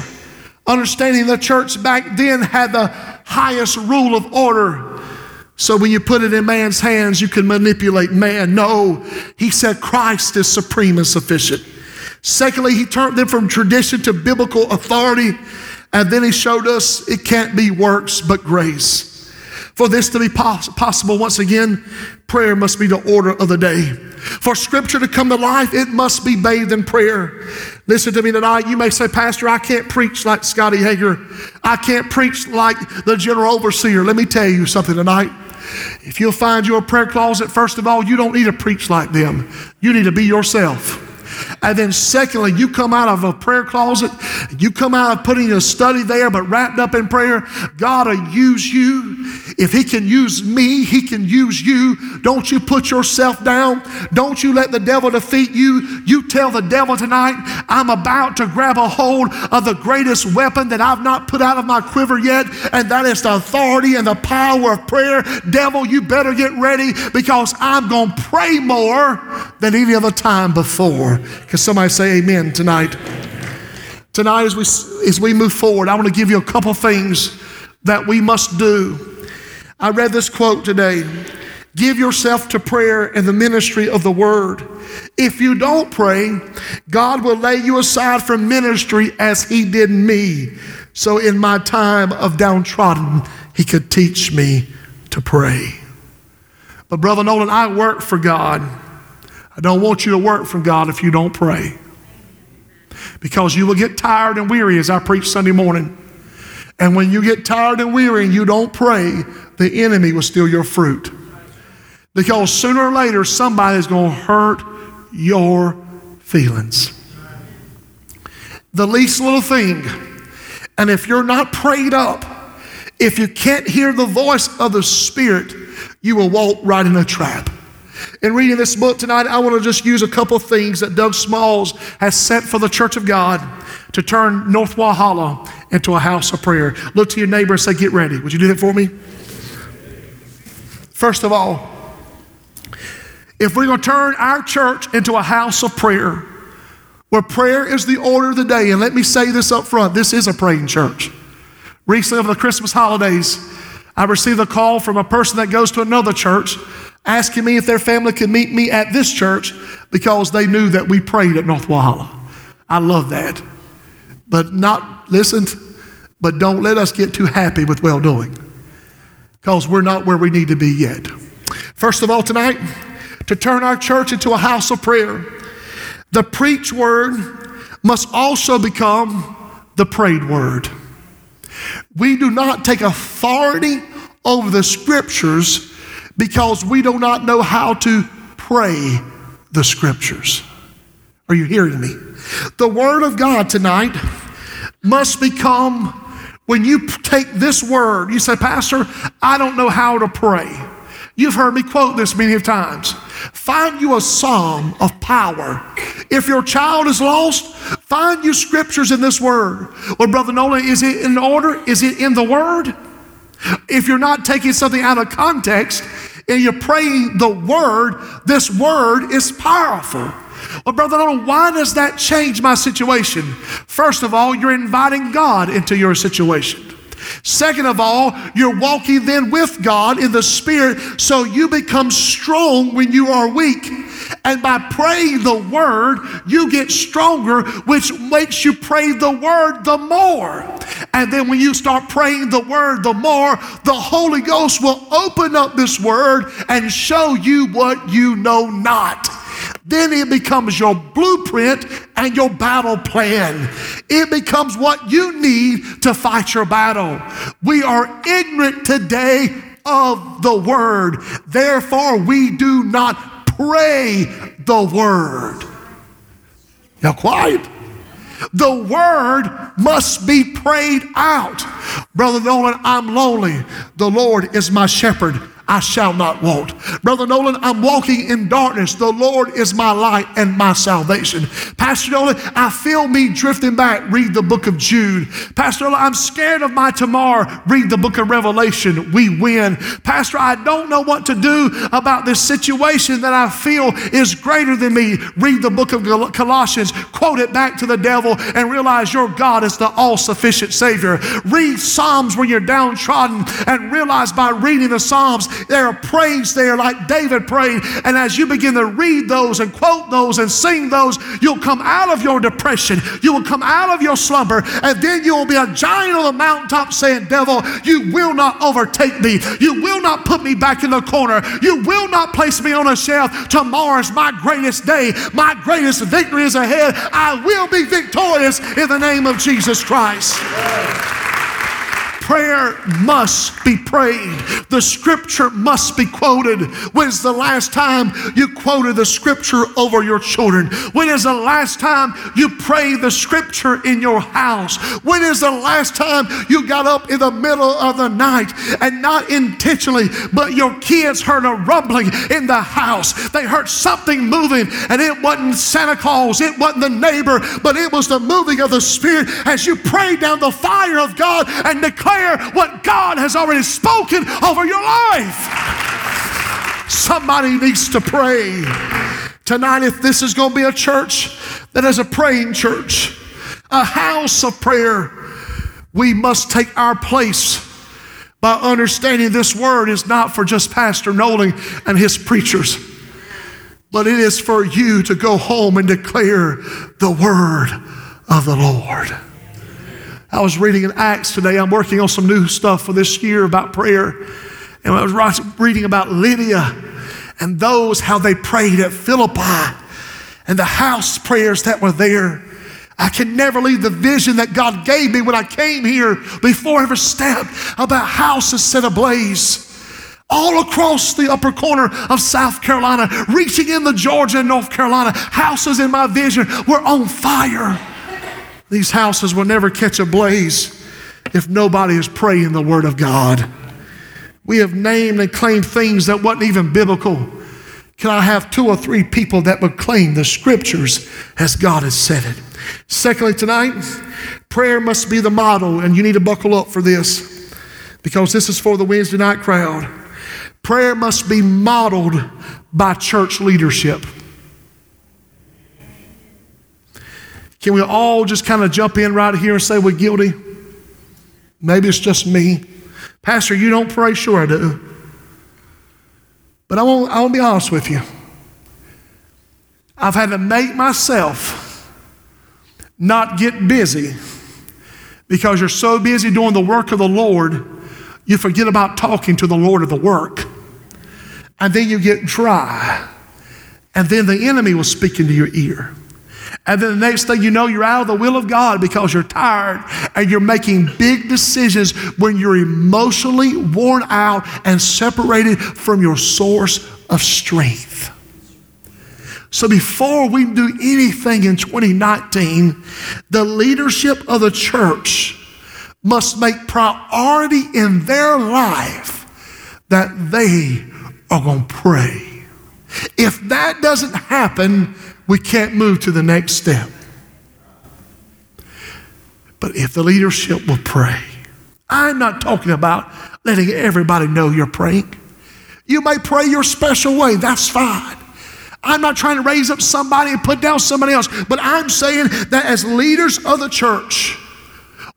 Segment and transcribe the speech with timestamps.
[0.65, 2.87] Understanding the church back then had the
[3.25, 5.01] highest rule of order.
[5.57, 8.55] So when you put it in man's hands, you can manipulate man.
[8.55, 9.05] No,
[9.37, 11.61] he said Christ is supreme and sufficient.
[12.21, 15.31] Secondly, he turned them from tradition to biblical authority.
[15.91, 19.18] And then he showed us it can't be works but grace.
[19.79, 21.85] For this to be pos- possible, once again,
[22.27, 23.83] prayer must be the order of the day.
[24.41, 27.47] For scripture to come to life, it must be bathed in prayer.
[27.87, 28.67] Listen to me tonight.
[28.67, 31.17] You may say, Pastor, I can't preach like Scotty Hager.
[31.63, 34.03] I can't preach like the general overseer.
[34.03, 35.31] Let me tell you something tonight.
[36.01, 39.13] If you'll find your prayer closet, first of all, you don't need to preach like
[39.13, 39.49] them.
[39.79, 41.05] You need to be yourself.
[41.61, 44.11] And then, secondly, you come out of a prayer closet,
[44.57, 47.47] you come out of putting a study there, but wrapped up in prayer.
[47.77, 49.48] God will use you.
[49.60, 52.19] If He can use me, He can use you.
[52.22, 53.84] Don't you put yourself down.
[54.13, 56.02] Don't you let the devil defeat you.
[56.06, 57.36] You tell the devil tonight,
[57.67, 61.58] I'm about to grab a hold of the greatest weapon that I've not put out
[61.58, 65.24] of my quiver yet, and that is the authority and the power of prayer.
[65.50, 69.22] Devil, you better get ready because I'm going to pray more
[69.60, 71.19] than any other time before.
[71.48, 72.95] Can somebody say amen tonight?
[74.13, 74.62] Tonight, as we,
[75.08, 77.38] as we move forward, I want to give you a couple things
[77.84, 79.18] that we must do.
[79.79, 81.03] I read this quote today
[81.75, 84.67] Give yourself to prayer and the ministry of the word.
[85.17, 86.39] If you don't pray,
[86.89, 90.57] God will lay you aside from ministry as He did me.
[90.93, 93.21] So, in my time of downtrodden,
[93.55, 94.67] He could teach me
[95.11, 95.75] to pray.
[96.89, 98.61] But, Brother Nolan, I work for God.
[99.55, 101.77] I don't want you to work for God if you don't pray.
[103.19, 105.95] Because you will get tired and weary, as I preach Sunday morning.
[106.79, 109.23] And when you get tired and weary and you don't pray,
[109.57, 111.11] the enemy will steal your fruit.
[112.15, 114.63] Because sooner or later, somebody's going to hurt
[115.11, 115.75] your
[116.19, 116.93] feelings.
[118.73, 119.83] The least little thing
[120.79, 122.23] And if you're not prayed up,
[122.99, 125.53] if you can't hear the voice of the Spirit,
[126.01, 127.49] you will walk right in a trap.
[128.21, 130.95] In reading this book tonight, I want to just use a couple of things that
[130.95, 133.41] Doug Smalls has set for the Church of God
[133.93, 136.75] to turn North Walhalla into a house of prayer.
[136.95, 138.19] Look to your neighbor and say, Get ready.
[138.19, 138.88] Would you do that for me?
[140.91, 141.69] First of all,
[143.39, 146.25] if we're going to turn our church into a house of prayer,
[147.08, 149.93] where prayer is the order of the day, and let me say this up front
[149.93, 151.10] this is a praying church.
[151.88, 153.39] Recently, over the Christmas holidays,
[153.95, 156.58] I received a call from a person that goes to another church
[157.06, 159.54] asking me if their family could meet me at this church
[159.89, 162.15] because they knew that we prayed at North Walhalla.
[162.67, 163.41] I love that.
[164.29, 165.45] But not, listen,
[166.21, 168.35] but don't let us get too happy with well doing
[169.33, 171.07] because we're not where we need to be yet.
[171.75, 172.57] First of all, tonight,
[173.27, 175.25] to turn our church into a house of prayer,
[176.11, 177.13] the preach word
[177.83, 179.35] must also become
[179.75, 180.69] the prayed word.
[181.95, 183.81] We do not take authority
[184.25, 185.73] over the scriptures
[186.17, 188.03] because we do not know how to
[188.37, 188.99] pray
[189.51, 190.43] the scriptures.
[191.29, 191.95] Are you hearing me?
[192.58, 193.95] The Word of God tonight
[194.84, 195.88] must become,
[196.45, 198.88] when you take this word, you say, Pastor,
[199.21, 200.49] I don't know how to pray.
[201.15, 202.93] You've heard me quote this many times.
[202.93, 205.62] Find you a psalm of power.
[206.10, 209.67] If your child is lost, find you scriptures in this word.
[209.99, 211.62] Well, Brother Nolan, is it in order?
[211.67, 212.73] Is it in the word?
[213.67, 215.84] If you're not taking something out of context
[216.29, 220.12] and you're praying the word, this word is powerful.
[220.65, 223.23] Well, Brother why does that change my situation?
[223.23, 226.69] First of all, you're inviting God into your situation.
[227.23, 232.73] Second of all, you're walking then with God in the Spirit, so you become strong
[232.73, 233.69] when you are weak.
[234.25, 239.78] And by praying the word, you get stronger, which makes you pray the word the
[239.78, 240.43] more.
[240.93, 245.36] And then when you start praying the word the more, the Holy Ghost will open
[245.36, 249.18] up this word and show you what you know not.
[249.69, 253.47] Then it becomes your blueprint and your battle plan.
[253.88, 256.99] It becomes what you need to fight your battle.
[257.43, 259.27] We are ignorant today
[259.65, 260.97] of the word.
[261.27, 264.05] Therefore, we do not pray
[264.39, 265.43] the word.
[266.82, 267.47] Now, quiet.
[268.34, 271.43] The word must be prayed out.
[271.93, 273.43] Brother Nolan, I'm lonely.
[273.77, 275.21] The Lord is my shepherd.
[275.49, 276.53] I shall not want.
[276.83, 278.75] Brother Nolan, I'm walking in darkness.
[278.75, 281.25] The Lord is my light and my salvation.
[281.57, 283.89] Pastor Nolan, I feel me drifting back.
[283.91, 285.07] Read the book of Jude.
[285.35, 287.41] Pastor Nolan, I'm scared of my tomorrow.
[287.47, 288.91] Read the book of Revelation.
[288.91, 289.55] We win.
[289.83, 294.55] Pastor, I don't know what to do about this situation that I feel is greater
[294.55, 294.97] than me.
[295.17, 295.83] Read the book of
[296.13, 296.71] Colossians.
[296.71, 300.99] Quote it back to the devil and realize your God is the all sufficient Savior.
[301.25, 306.58] Read Psalms when you're downtrodden and realize by reading the Psalms there are praise there,
[306.58, 307.62] like David prayed.
[307.84, 311.62] And as you begin to read those and quote those and sing those, you'll come
[311.62, 312.80] out of your depression.
[313.02, 314.43] You will come out of your slumber.
[314.63, 318.41] And then you will be a giant on the mountaintop saying, Devil, you will not
[318.41, 319.19] overtake me.
[319.39, 321.21] You will not put me back in the corner.
[321.41, 323.30] You will not place me on a shelf.
[323.30, 324.93] Tomorrow is my greatest day.
[325.13, 326.75] My greatest victory is ahead.
[326.91, 330.19] I will be victorious in the name of Jesus Christ
[332.10, 334.17] prayer must be prayed.
[334.50, 336.41] The scripture must be quoted.
[336.74, 340.48] When's the last time you quoted the scripture over your children?
[340.74, 344.58] When is the last time you prayed the scripture in your house?
[344.84, 348.82] When is the last time you got up in the middle of the night and
[348.82, 353.12] not intentionally, but your kids heard a rumbling in the house?
[353.12, 357.72] They heard something moving, and it wasn't Santa Claus, it wasn't the neighbor, but it
[357.72, 361.62] was the moving of the Spirit as you prayed down the fire of God and
[361.62, 366.69] declared declare what God has already spoken over your life.
[366.69, 368.43] Somebody needs to pray.
[369.25, 371.17] Tonight, if this is going to be a church
[371.53, 372.97] that is a praying church,
[373.51, 374.91] a house of prayer,
[375.73, 377.47] we must take our place
[378.21, 381.33] by understanding this word is not for just Pastor Nolan
[381.65, 382.57] and his preachers,
[383.71, 386.38] but it is for you to go home and declare
[386.79, 387.49] the word
[388.09, 388.89] of the Lord.
[390.12, 391.38] I was reading in Acts today.
[391.38, 393.89] I'm working on some new stuff for this year about prayer.
[394.63, 396.56] And I was reading about Lydia
[397.19, 399.22] and those, how they prayed at Philippi
[400.28, 402.24] and the house prayers that were there.
[402.78, 406.60] I can never leave the vision that God gave me when I came here before
[406.60, 409.45] I ever stepped about houses set ablaze
[410.10, 414.91] all across the upper corner of South Carolina, reaching into Georgia and North Carolina.
[414.95, 417.60] Houses in my vision were on fire.
[418.49, 420.55] These houses will never catch a blaze
[421.13, 423.29] if nobody is praying the Word of God.
[424.25, 426.95] We have named and claimed things that wasn't even biblical.
[427.77, 431.75] Can I have two or three people that would claim the scriptures as God has
[431.75, 432.21] said it?
[432.67, 433.63] Secondly, tonight,
[434.29, 437.33] prayer must be the model, and you need to buckle up for this
[437.81, 439.67] because this is for the Wednesday night crowd.
[440.43, 441.95] Prayer must be modeled
[442.51, 443.85] by church leadership.
[447.39, 450.13] Can we all just kind of jump in right here and say we're guilty?
[451.41, 452.43] Maybe it's just me.
[453.02, 453.93] Pastor, you don't pray?
[453.93, 454.60] Sure, I do.
[456.47, 457.82] But I won't, I won't be honest with you.
[459.78, 461.71] I've had to make myself
[462.78, 463.93] not get busy
[465.08, 467.45] because you're so busy doing the work of the Lord,
[468.06, 470.25] you forget about talking to the Lord of the work.
[471.39, 472.88] And then you get dry.
[473.73, 475.73] And then the enemy will speak into your ear.
[476.49, 478.91] And then the next thing you know, you're out of the will of God because
[478.91, 485.79] you're tired and you're making big decisions when you're emotionally worn out and separated from
[485.79, 487.91] your source of strength.
[489.29, 492.63] So before we do anything in 2019,
[493.12, 495.23] the leadership of the church
[495.83, 499.05] must make priority in their life
[499.69, 500.65] that they
[501.12, 502.23] are going to pray.
[502.97, 504.73] If that doesn't happen,
[505.10, 506.69] we can't move to the next step.
[509.39, 511.02] But if the leadership will pray,
[511.67, 512.91] I'm not talking about
[513.26, 514.93] letting everybody know you're praying.
[515.65, 517.98] You may pray your special way, that's fine.
[518.63, 522.10] I'm not trying to raise up somebody and put down somebody else, but I'm saying
[522.30, 524.15] that as leaders of the church,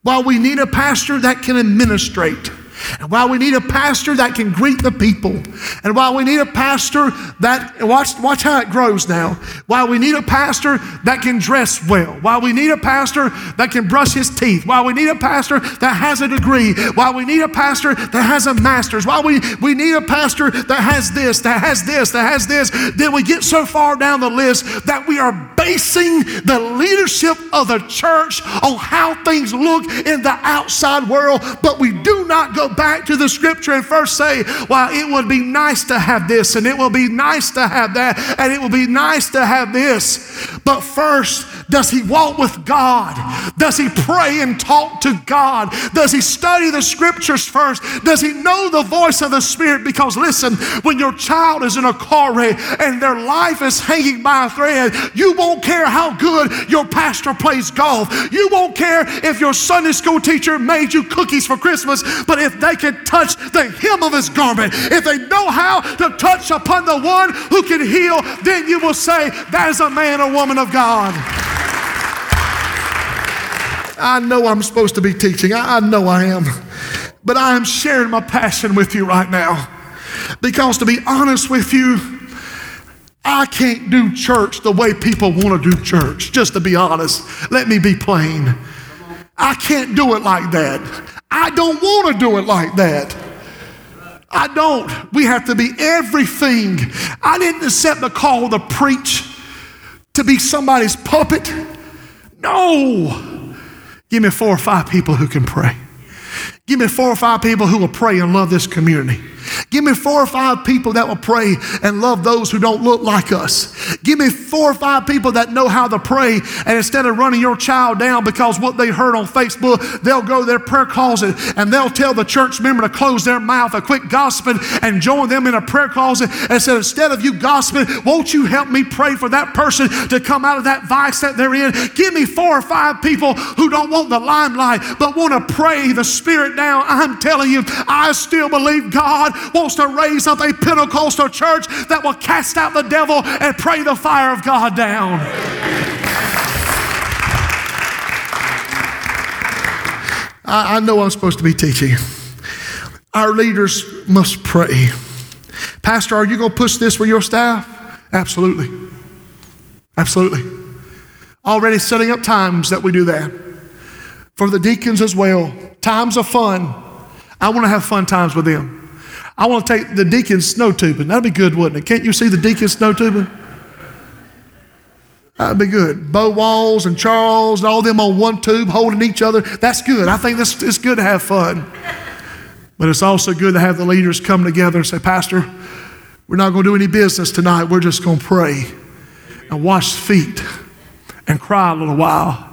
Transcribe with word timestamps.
while 0.02 0.24
we 0.24 0.38
need 0.38 0.58
a 0.58 0.66
pastor 0.66 1.20
that 1.20 1.42
can 1.42 1.56
administrate, 1.56 2.50
and 3.00 3.10
while 3.10 3.28
we 3.28 3.38
need 3.38 3.54
a 3.54 3.60
pastor 3.60 4.14
that 4.16 4.34
can 4.34 4.52
greet 4.52 4.82
the 4.82 4.92
people, 4.92 5.42
and 5.84 5.94
while 5.94 6.14
we 6.14 6.24
need 6.24 6.40
a 6.40 6.46
pastor 6.46 7.10
that, 7.40 7.76
watch, 7.80 8.18
watch 8.20 8.42
how 8.42 8.60
it 8.60 8.70
grows 8.70 9.08
now, 9.08 9.34
while 9.66 9.88
we 9.88 9.98
need 9.98 10.14
a 10.14 10.22
pastor 10.22 10.78
that 11.04 11.20
can 11.22 11.38
dress 11.38 11.86
well, 11.88 12.12
while 12.20 12.40
we 12.40 12.52
need 12.52 12.70
a 12.70 12.76
pastor 12.76 13.28
that 13.56 13.70
can 13.70 13.88
brush 13.88 14.12
his 14.12 14.30
teeth, 14.30 14.66
while 14.66 14.84
we 14.84 14.92
need 14.92 15.08
a 15.08 15.14
pastor 15.14 15.60
that 15.60 15.94
has 15.94 16.20
a 16.20 16.28
degree, 16.28 16.74
while 16.94 17.14
we 17.14 17.24
need 17.24 17.42
a 17.42 17.48
pastor 17.48 17.94
that 17.94 18.22
has 18.22 18.46
a 18.46 18.54
master's, 18.54 19.06
while 19.06 19.22
we, 19.22 19.40
we 19.60 19.74
need 19.74 19.94
a 19.94 20.02
pastor 20.02 20.50
that 20.50 20.80
has 20.80 21.12
this, 21.12 21.40
that 21.40 21.60
has 21.60 21.84
this, 21.84 22.10
that 22.10 22.30
has 22.30 22.46
this, 22.46 22.70
then 22.96 23.12
we 23.12 23.22
get 23.22 23.42
so 23.42 23.66
far 23.66 23.96
down 23.96 24.20
the 24.20 24.30
list 24.30 24.86
that 24.86 25.06
we 25.06 25.18
are 25.18 25.32
basing 25.56 26.20
the 26.44 26.58
leadership 26.78 27.36
of 27.52 27.68
the 27.68 27.78
church 27.88 28.42
on 28.62 28.76
how 28.78 29.22
things 29.24 29.52
look 29.52 29.84
in 30.06 30.22
the 30.22 30.38
outside 30.42 31.08
world, 31.08 31.40
but 31.62 31.78
we 31.78 31.92
do 32.02 32.26
not 32.26 32.54
go 32.54 32.68
back 32.76 33.06
to 33.06 33.16
the 33.16 33.28
scripture 33.28 33.72
and 33.72 33.84
first 33.84 34.16
say, 34.16 34.42
well, 34.68 34.90
it 34.92 35.10
would 35.12 35.28
be 35.28 35.40
nice 35.40 35.84
to 35.84 35.98
have 35.98 36.28
this, 36.28 36.56
and 36.56 36.66
it 36.66 36.76
will 36.76 36.90
be 36.90 37.08
nice 37.08 37.50
to 37.52 37.66
have 37.66 37.94
that, 37.94 38.18
and 38.38 38.52
it 38.52 38.60
will 38.60 38.70
be 38.70 38.86
nice 38.86 39.30
to 39.30 39.44
have 39.44 39.72
this. 39.72 40.48
But 40.64 40.80
first, 40.80 41.46
does 41.70 41.90
he 41.90 42.02
walk 42.02 42.38
with 42.38 42.64
God? 42.66 43.16
Does 43.56 43.76
he 43.76 43.88
pray 43.88 44.40
and 44.40 44.58
talk 44.58 45.00
to 45.02 45.18
God? 45.26 45.72
Does 45.94 46.12
he 46.12 46.20
study 46.20 46.70
the 46.70 46.82
scriptures 46.82 47.46
first? 47.46 47.82
Does 48.04 48.20
he 48.20 48.32
know 48.32 48.68
the 48.68 48.82
voice 48.82 49.22
of 49.22 49.30
the 49.30 49.40
Spirit? 49.40 49.84
Because 49.84 50.16
listen, 50.16 50.54
when 50.82 50.98
your 50.98 51.14
child 51.14 51.62
is 51.62 51.76
in 51.76 51.84
a 51.84 51.94
car 51.94 52.34
wreck 52.34 52.58
and 52.80 53.00
their 53.00 53.18
life 53.18 53.62
is 53.62 53.80
hanging 53.80 54.22
by 54.22 54.46
a 54.46 54.50
thread, 54.50 54.92
you 55.14 55.34
won't 55.34 55.62
care 55.62 55.86
how 55.86 56.14
good 56.16 56.70
your 56.70 56.86
pastor 56.86 57.34
plays 57.34 57.70
golf. 57.70 58.32
You 58.32 58.48
won't 58.52 58.76
care 58.76 59.04
if 59.24 59.40
your 59.40 59.54
Sunday 59.54 59.92
school 59.92 60.20
teacher 60.20 60.58
made 60.58 60.92
you 60.92 61.04
cookies 61.04 61.46
for 61.46 61.56
Christmas, 61.56 62.02
but 62.24 62.38
if 62.38 62.60
they 62.62 62.76
can 62.76 63.04
touch 63.04 63.36
the 63.36 63.64
hem 63.64 64.02
of 64.02 64.12
his 64.12 64.28
garment, 64.28 64.72
if 64.74 65.04
they 65.04 65.18
know 65.18 65.50
how 65.50 65.80
to 65.80 66.16
touch 66.16 66.50
upon 66.50 66.86
the 66.86 66.98
one 66.98 67.34
who 67.50 67.62
can 67.62 67.84
heal, 67.84 68.22
then 68.42 68.68
you 68.68 68.78
will 68.78 68.94
say, 68.94 69.30
That 69.50 69.68
is 69.68 69.80
a 69.80 69.90
man 69.90 70.20
or 70.20 70.32
woman 70.32 70.58
of 70.58 70.72
God. 70.72 71.12
I 73.98 74.20
know 74.20 74.46
I'm 74.46 74.62
supposed 74.62 74.94
to 74.94 75.00
be 75.00 75.12
teaching, 75.12 75.52
I, 75.52 75.80
know 75.80 76.08
I 76.08 76.24
am, 76.24 76.44
but 77.24 77.36
I 77.36 77.54
am 77.54 77.64
sharing 77.64 78.10
my 78.10 78.20
passion 78.20 78.74
with 78.74 78.94
you 78.94 79.06
right 79.06 79.28
now. 79.28 79.68
Because 80.40 80.78
to 80.78 80.84
be 80.84 80.98
honest 81.06 81.50
with 81.50 81.72
you, 81.72 81.98
I 83.24 83.46
can't 83.46 83.90
do 83.90 84.12
church 84.14 84.62
the 84.62 84.72
way 84.72 84.94
people 84.94 85.30
want 85.30 85.62
to 85.62 85.70
do 85.70 85.84
church, 85.84 86.32
just 86.32 86.54
to 86.54 86.60
be 86.60 86.74
honest. 86.74 87.50
Let 87.52 87.68
me 87.68 87.78
be 87.78 87.94
plain. 87.94 88.54
I 89.36 89.54
can't 89.54 89.94
do 89.94 90.14
it 90.14 90.22
like 90.22 90.50
that. 90.50 90.80
I 91.34 91.48
don't 91.50 91.82
want 91.82 92.12
to 92.12 92.18
do 92.18 92.36
it 92.36 92.42
like 92.42 92.76
that. 92.76 93.16
I 94.30 94.48
don't. 94.48 95.12
We 95.12 95.24
have 95.24 95.46
to 95.46 95.54
be 95.54 95.70
everything. 95.78 96.78
I 97.22 97.38
didn't 97.38 97.64
accept 97.64 98.02
the 98.02 98.10
call 98.10 98.50
to 98.50 98.58
preach, 98.58 99.24
to 100.14 100.24
be 100.24 100.38
somebody's 100.38 100.94
puppet. 100.94 101.50
No. 102.38 103.54
Give 104.10 104.22
me 104.22 104.30
four 104.30 104.48
or 104.48 104.58
five 104.58 104.88
people 104.88 105.14
who 105.14 105.26
can 105.26 105.44
pray. 105.44 105.74
Give 106.66 106.78
me 106.78 106.86
four 106.86 107.08
or 107.08 107.16
five 107.16 107.40
people 107.40 107.66
who 107.66 107.78
will 107.78 107.88
pray 107.88 108.20
and 108.20 108.34
love 108.34 108.50
this 108.50 108.66
community. 108.66 109.20
Give 109.70 109.84
me 109.84 109.94
four 109.94 110.22
or 110.22 110.26
five 110.26 110.64
people 110.64 110.94
that 110.94 111.08
will 111.08 111.16
pray 111.16 111.56
and 111.82 112.00
love 112.00 112.24
those 112.24 112.50
who 112.50 112.58
don't 112.58 112.82
look 112.82 113.02
like 113.02 113.32
us. 113.32 113.96
Give 113.98 114.18
me 114.18 114.28
four 114.30 114.70
or 114.70 114.74
five 114.74 115.06
people 115.06 115.32
that 115.32 115.52
know 115.52 115.68
how 115.68 115.88
to 115.88 115.98
pray, 115.98 116.40
and 116.66 116.76
instead 116.76 117.06
of 117.06 117.18
running 117.18 117.40
your 117.40 117.56
child 117.56 117.98
down 117.98 118.24
because 118.24 118.58
what 118.58 118.76
they 118.76 118.88
heard 118.88 119.16
on 119.16 119.26
Facebook, 119.26 120.02
they'll 120.02 120.22
go 120.22 120.44
their 120.44 120.58
prayer 120.58 120.86
closet 120.86 121.34
and 121.56 121.72
they'll 121.72 121.90
tell 121.90 122.14
the 122.14 122.24
church 122.24 122.60
member 122.60 122.82
to 122.82 122.88
close 122.88 123.24
their 123.24 123.40
mouth, 123.40 123.74
a 123.74 123.80
quick 123.80 124.08
gossiping, 124.08 124.58
and 124.82 125.00
join 125.00 125.28
them 125.28 125.46
in 125.46 125.54
a 125.54 125.62
prayer 125.62 125.88
closet 125.88 126.30
and 126.50 126.62
said, 126.62 126.76
instead 126.76 127.12
of 127.12 127.22
you 127.22 127.34
gossiping, 127.38 127.86
won't 128.04 128.32
you 128.32 128.46
help 128.46 128.68
me 128.68 128.84
pray 128.84 129.14
for 129.14 129.28
that 129.28 129.54
person 129.54 129.88
to 130.08 130.20
come 130.20 130.44
out 130.44 130.58
of 130.58 130.64
that 130.64 130.84
vice 130.84 131.20
that 131.20 131.36
they're 131.36 131.54
in? 131.54 131.72
Give 131.94 132.12
me 132.12 132.24
four 132.24 132.58
or 132.58 132.62
five 132.62 133.02
people 133.02 133.34
who 133.34 133.70
don't 133.70 133.90
want 133.90 134.10
the 134.10 134.18
limelight 134.18 134.80
but 134.98 135.16
want 135.16 135.48
to 135.48 135.54
pray 135.54 135.92
the 135.92 136.04
Spirit 136.04 136.56
down. 136.56 136.84
I'm 136.86 137.18
telling 137.18 137.50
you, 137.50 137.62
I 137.66 138.12
still 138.12 138.48
believe 138.48 138.90
God 138.90 139.32
wants 139.54 139.74
to 139.76 139.86
raise 139.88 140.26
up 140.26 140.40
a 140.40 140.52
Pentecostal 140.52 141.28
church 141.28 141.66
that 141.88 142.02
will 142.02 142.14
cast 142.14 142.56
out 142.56 142.74
the 142.74 142.82
devil 142.82 143.22
and 143.24 143.56
pray 143.56 143.82
the 143.82 143.96
fire 143.96 144.32
of 144.32 144.42
God 144.42 144.76
down. 144.76 145.20
I, 150.44 150.76
I 150.76 150.80
know 150.80 151.00
I'm 151.00 151.10
supposed 151.10 151.38
to 151.38 151.44
be 151.44 151.54
teaching. 151.54 151.96
Our 153.14 153.32
leaders 153.32 154.08
must 154.08 154.42
pray. 154.42 154.88
Pastor, 155.82 156.16
are 156.16 156.24
you 156.24 156.36
going 156.36 156.50
to 156.50 156.56
push 156.56 156.76
this 156.76 156.98
with 156.98 157.08
your 157.08 157.20
staff? 157.20 157.68
Absolutely. 158.12 158.90
Absolutely. 159.96 160.42
Already 161.44 161.78
setting 161.78 162.10
up 162.10 162.22
times 162.22 162.70
that 162.70 162.82
we 162.82 162.92
do 162.92 163.04
that. 163.06 163.30
For 164.36 164.48
the 164.48 164.58
deacons 164.58 165.02
as 165.02 165.14
well. 165.14 165.52
Times 165.80 166.16
of 166.16 166.26
fun. 166.26 166.74
I 167.40 167.48
want 167.48 167.64
to 167.64 167.68
have 167.68 167.84
fun 167.84 168.06
times 168.06 168.34
with 168.34 168.44
them. 168.44 168.81
I 169.36 169.46
want 169.46 169.66
to 169.66 169.78
take 169.78 169.94
the 169.94 170.04
deacons 170.04 170.46
snow 170.46 170.72
tubing. 170.72 171.08
That'd 171.08 171.24
be 171.24 171.30
good, 171.30 171.54
wouldn't 171.54 171.82
it? 171.82 171.86
Can't 171.86 172.04
you 172.04 172.12
see 172.12 172.28
the 172.28 172.36
deacons 172.36 172.72
snow 172.72 172.92
tubing? 172.92 173.26
That'd 175.36 175.58
be 175.58 175.66
good. 175.66 176.12
Bo 176.12 176.30
Walls 176.30 176.86
and 176.86 176.96
Charles 176.96 177.60
and 177.60 177.66
all 177.66 177.82
them 177.82 177.98
on 177.98 178.18
one 178.18 178.40
tube 178.40 178.68
holding 178.68 179.02
each 179.02 179.22
other. 179.22 179.40
That's 179.40 179.82
good. 179.82 180.06
I 180.06 180.16
think 180.16 180.38
this, 180.38 180.62
it's 180.62 180.78
good 180.78 180.96
to 180.96 181.02
have 181.02 181.22
fun. 181.22 181.70
But 182.78 182.88
it's 182.88 183.02
also 183.02 183.32
good 183.32 183.54
to 183.54 183.60
have 183.60 183.78
the 183.78 183.84
leaders 183.84 184.20
come 184.20 184.44
together 184.44 184.78
and 184.78 184.86
say, 184.86 184.98
Pastor, 184.98 185.48
we're 186.28 186.36
not 186.36 186.50
going 186.50 186.64
to 186.64 186.70
do 186.70 186.74
any 186.76 186.86
business 186.86 187.30
tonight. 187.30 187.64
We're 187.64 187.80
just 187.80 188.04
going 188.04 188.18
to 188.18 188.24
pray 188.24 188.66
and 189.50 189.64
wash 189.64 189.94
feet 189.94 190.42
and 191.26 191.40
cry 191.40 191.72
a 191.72 191.74
little 191.74 191.96
while 191.96 192.48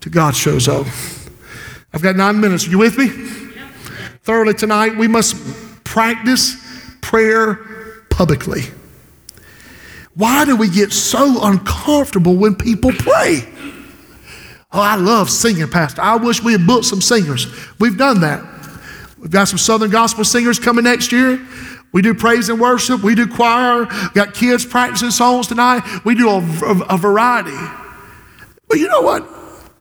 till 0.00 0.12
God 0.12 0.34
shows 0.34 0.68
up. 0.68 0.86
I've 1.92 2.02
got 2.02 2.16
nine 2.16 2.40
minutes. 2.40 2.66
Are 2.66 2.70
you 2.70 2.78
with 2.78 2.98
me? 2.98 3.08
Thoroughly 4.22 4.54
tonight, 4.54 4.96
we 4.96 5.08
must 5.08 5.36
practice 5.90 6.56
prayer 7.00 7.56
publicly. 8.10 8.62
Why 10.14 10.44
do 10.44 10.54
we 10.54 10.70
get 10.70 10.92
so 10.92 11.42
uncomfortable 11.42 12.36
when 12.36 12.54
people 12.54 12.92
pray? 12.92 13.42
Oh, 14.72 14.80
I 14.80 14.94
love 14.94 15.28
singing, 15.28 15.68
Pastor. 15.68 16.00
I 16.00 16.14
wish 16.14 16.44
we 16.44 16.52
had 16.52 16.64
booked 16.64 16.84
some 16.84 17.00
singers. 17.00 17.48
We've 17.80 17.98
done 17.98 18.20
that. 18.20 18.44
We've 19.18 19.32
got 19.32 19.48
some 19.48 19.58
Southern 19.58 19.90
gospel 19.90 20.24
singers 20.24 20.60
coming 20.60 20.84
next 20.84 21.10
year. 21.10 21.44
We 21.92 22.02
do 22.02 22.14
praise 22.14 22.48
and 22.48 22.60
worship. 22.60 23.02
We 23.02 23.16
do 23.16 23.26
choir. 23.26 23.80
We've 23.80 24.14
got 24.14 24.32
kids 24.32 24.64
practicing 24.64 25.10
songs 25.10 25.48
tonight. 25.48 25.82
We 26.04 26.14
do 26.14 26.28
a, 26.28 26.38
a, 26.38 26.94
a 26.94 26.96
variety. 26.98 27.58
But 28.68 28.78
you 28.78 28.86
know 28.86 29.00
what? 29.00 29.26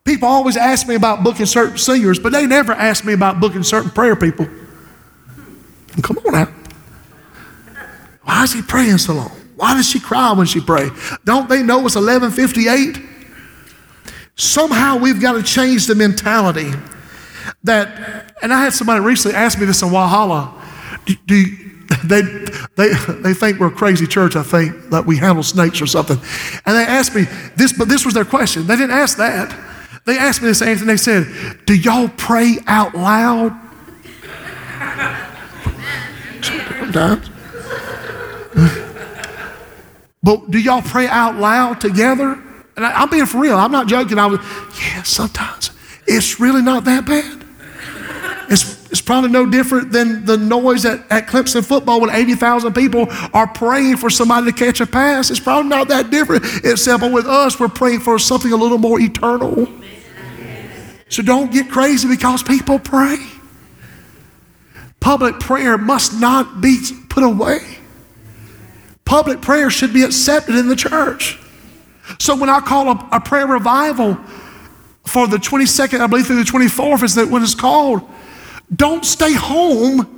People 0.06 0.28
always 0.28 0.58
ask 0.58 0.88
me 0.88 0.96
about 0.96 1.24
booking 1.24 1.46
certain 1.46 1.78
singers, 1.78 2.18
but 2.18 2.32
they 2.32 2.48
never 2.48 2.72
ask 2.72 3.06
me 3.06 3.14
about 3.14 3.40
booking 3.40 3.62
certain 3.62 3.92
prayer 3.92 4.16
people. 4.16 4.48
Come 6.02 6.18
on 6.26 6.34
now. 6.34 6.54
Why 8.24 8.44
is 8.44 8.54
he 8.54 8.62
praying 8.62 9.00
so 9.00 9.14
long? 9.14 9.32
Why 9.56 9.74
does 9.74 9.90
she 9.90 10.00
cry 10.00 10.32
when 10.34 10.48
she 10.48 10.62
pray? 10.62 10.90
Don't 11.26 11.50
they 11.50 11.64
know 11.64 11.86
it's 11.86 11.96
1158? 11.96 12.98
Somehow 14.36 14.98
we've 14.98 15.20
got 15.20 15.34
to 15.34 15.44
change 15.44 15.88
the 15.88 15.96
mentality 15.96 16.72
that, 17.64 18.34
and 18.42 18.54
I 18.54 18.64
had 18.64 18.74
somebody 18.74 19.04
recently 19.04 19.36
ask 19.36 19.60
me 19.60 19.66
this 19.66 19.82
in 19.82 19.90
Walhalla. 19.90 20.54
Do, 21.06 21.16
do, 21.26 21.46
they, 22.06 22.22
they, 22.78 22.94
they 23.22 23.34
think 23.34 23.60
we're 23.60 23.68
a 23.68 23.72
crazy 23.72 24.08
church, 24.08 24.36
I 24.36 24.44
think, 24.44 24.92
that 24.92 25.06
we 25.06 25.18
handle 25.18 25.44
snakes 25.44 25.82
or 25.82 25.88
something. 25.88 26.18
And 26.66 26.76
they 26.78 26.86
asked 26.86 27.16
me 27.16 27.24
this, 27.56 27.74
but 27.74 27.90
this 27.90 28.06
was 28.06 28.14
their 28.14 28.26
question. 28.26 28.68
They 28.68 28.76
didn't 28.76 28.92
ask 28.96 29.18
that. 29.18 29.58
They 30.06 30.18
asked 30.18 30.42
me 30.42 30.48
this, 30.48 30.62
and 30.62 30.88
they 30.88 30.98
said, 30.98 31.28
Do 31.66 31.76
y'all 31.76 32.10
pray 32.10 32.60
out 32.68 32.96
loud? 32.96 33.69
Sometimes. 36.92 37.30
But 40.24 40.52
do 40.52 40.60
y'all 40.60 40.82
pray 40.82 41.08
out 41.08 41.36
loud 41.36 41.80
together? 41.80 42.34
And 42.76 42.86
I, 42.86 43.04
am 43.04 43.10
being 43.10 43.26
for 43.26 43.40
real. 43.40 43.58
I'm 43.58 43.72
not 43.72 43.88
joking. 43.88 44.18
I 44.18 44.26
was, 44.26 44.40
yeah, 44.80 45.04
sometimes. 45.04 45.72
It's 46.08 46.40
really 46.40 46.62
not 46.62 46.86
that 46.86 47.06
bad. 47.06 47.46
It's, 48.52 48.92
it's 48.92 49.02
probably 49.02 49.30
no 49.30 49.46
different 49.46 49.92
than 49.92 50.26
the 50.26 50.36
noise 50.36 50.84
at, 50.86 51.06
at 51.12 51.28
Clemson 51.28 51.64
football 51.64 52.02
when 52.02 52.10
80,000 52.10 52.74
people 52.74 53.08
are 53.34 53.48
praying 53.48 53.98
for 53.98 54.10
somebody 54.10 54.52
to 54.52 54.58
catch 54.58 54.82
a 54.82 54.88
pass. 54.88 55.30
It's 55.30 55.40
probably 55.40 55.70
not 55.70 55.88
that 55.90 56.10
different, 56.10 56.44
except 56.64 57.04
with 57.04 57.28
us, 57.28 57.60
we're 57.60 57.68
praying 57.68 58.00
for 58.00 58.18
something 58.18 58.52
a 58.52 58.56
little 58.56 58.80
more 58.80 59.00
eternal. 59.00 59.68
So 61.10 61.22
don't 61.22 61.52
get 61.52 61.70
crazy 61.70 62.08
because 62.08 62.42
people 62.42 62.80
pray. 62.80 63.18
Public 65.00 65.40
prayer 65.40 65.78
must 65.78 66.20
not 66.20 66.62
be 66.62 66.80
put 67.10 67.24
away. 67.24 67.60
Public 69.06 69.42
prayer 69.42 69.70
should 69.70 69.94
be 69.94 70.04
accepted 70.04 70.56
in 70.56 70.68
the 70.68 70.76
church. 70.76 71.40
So 72.20 72.36
when 72.36 72.50
I 72.50 72.60
call 72.60 72.90
a, 72.90 73.10
a 73.14 73.20
prayer 73.20 73.48
revival 73.48 74.18
for 75.06 75.28
the 75.28 75.38
22nd, 75.38 76.00
I 76.00 76.08
believe 76.08 76.28
through 76.28 76.44
the 76.44 76.50
24th 76.50 77.04
is 77.04 77.16
that 77.16 77.28
when 77.28 77.42
it's 77.42 77.56
called, 77.56 78.02
don't 78.76 79.06
stay 79.06 79.34
home 79.34 80.16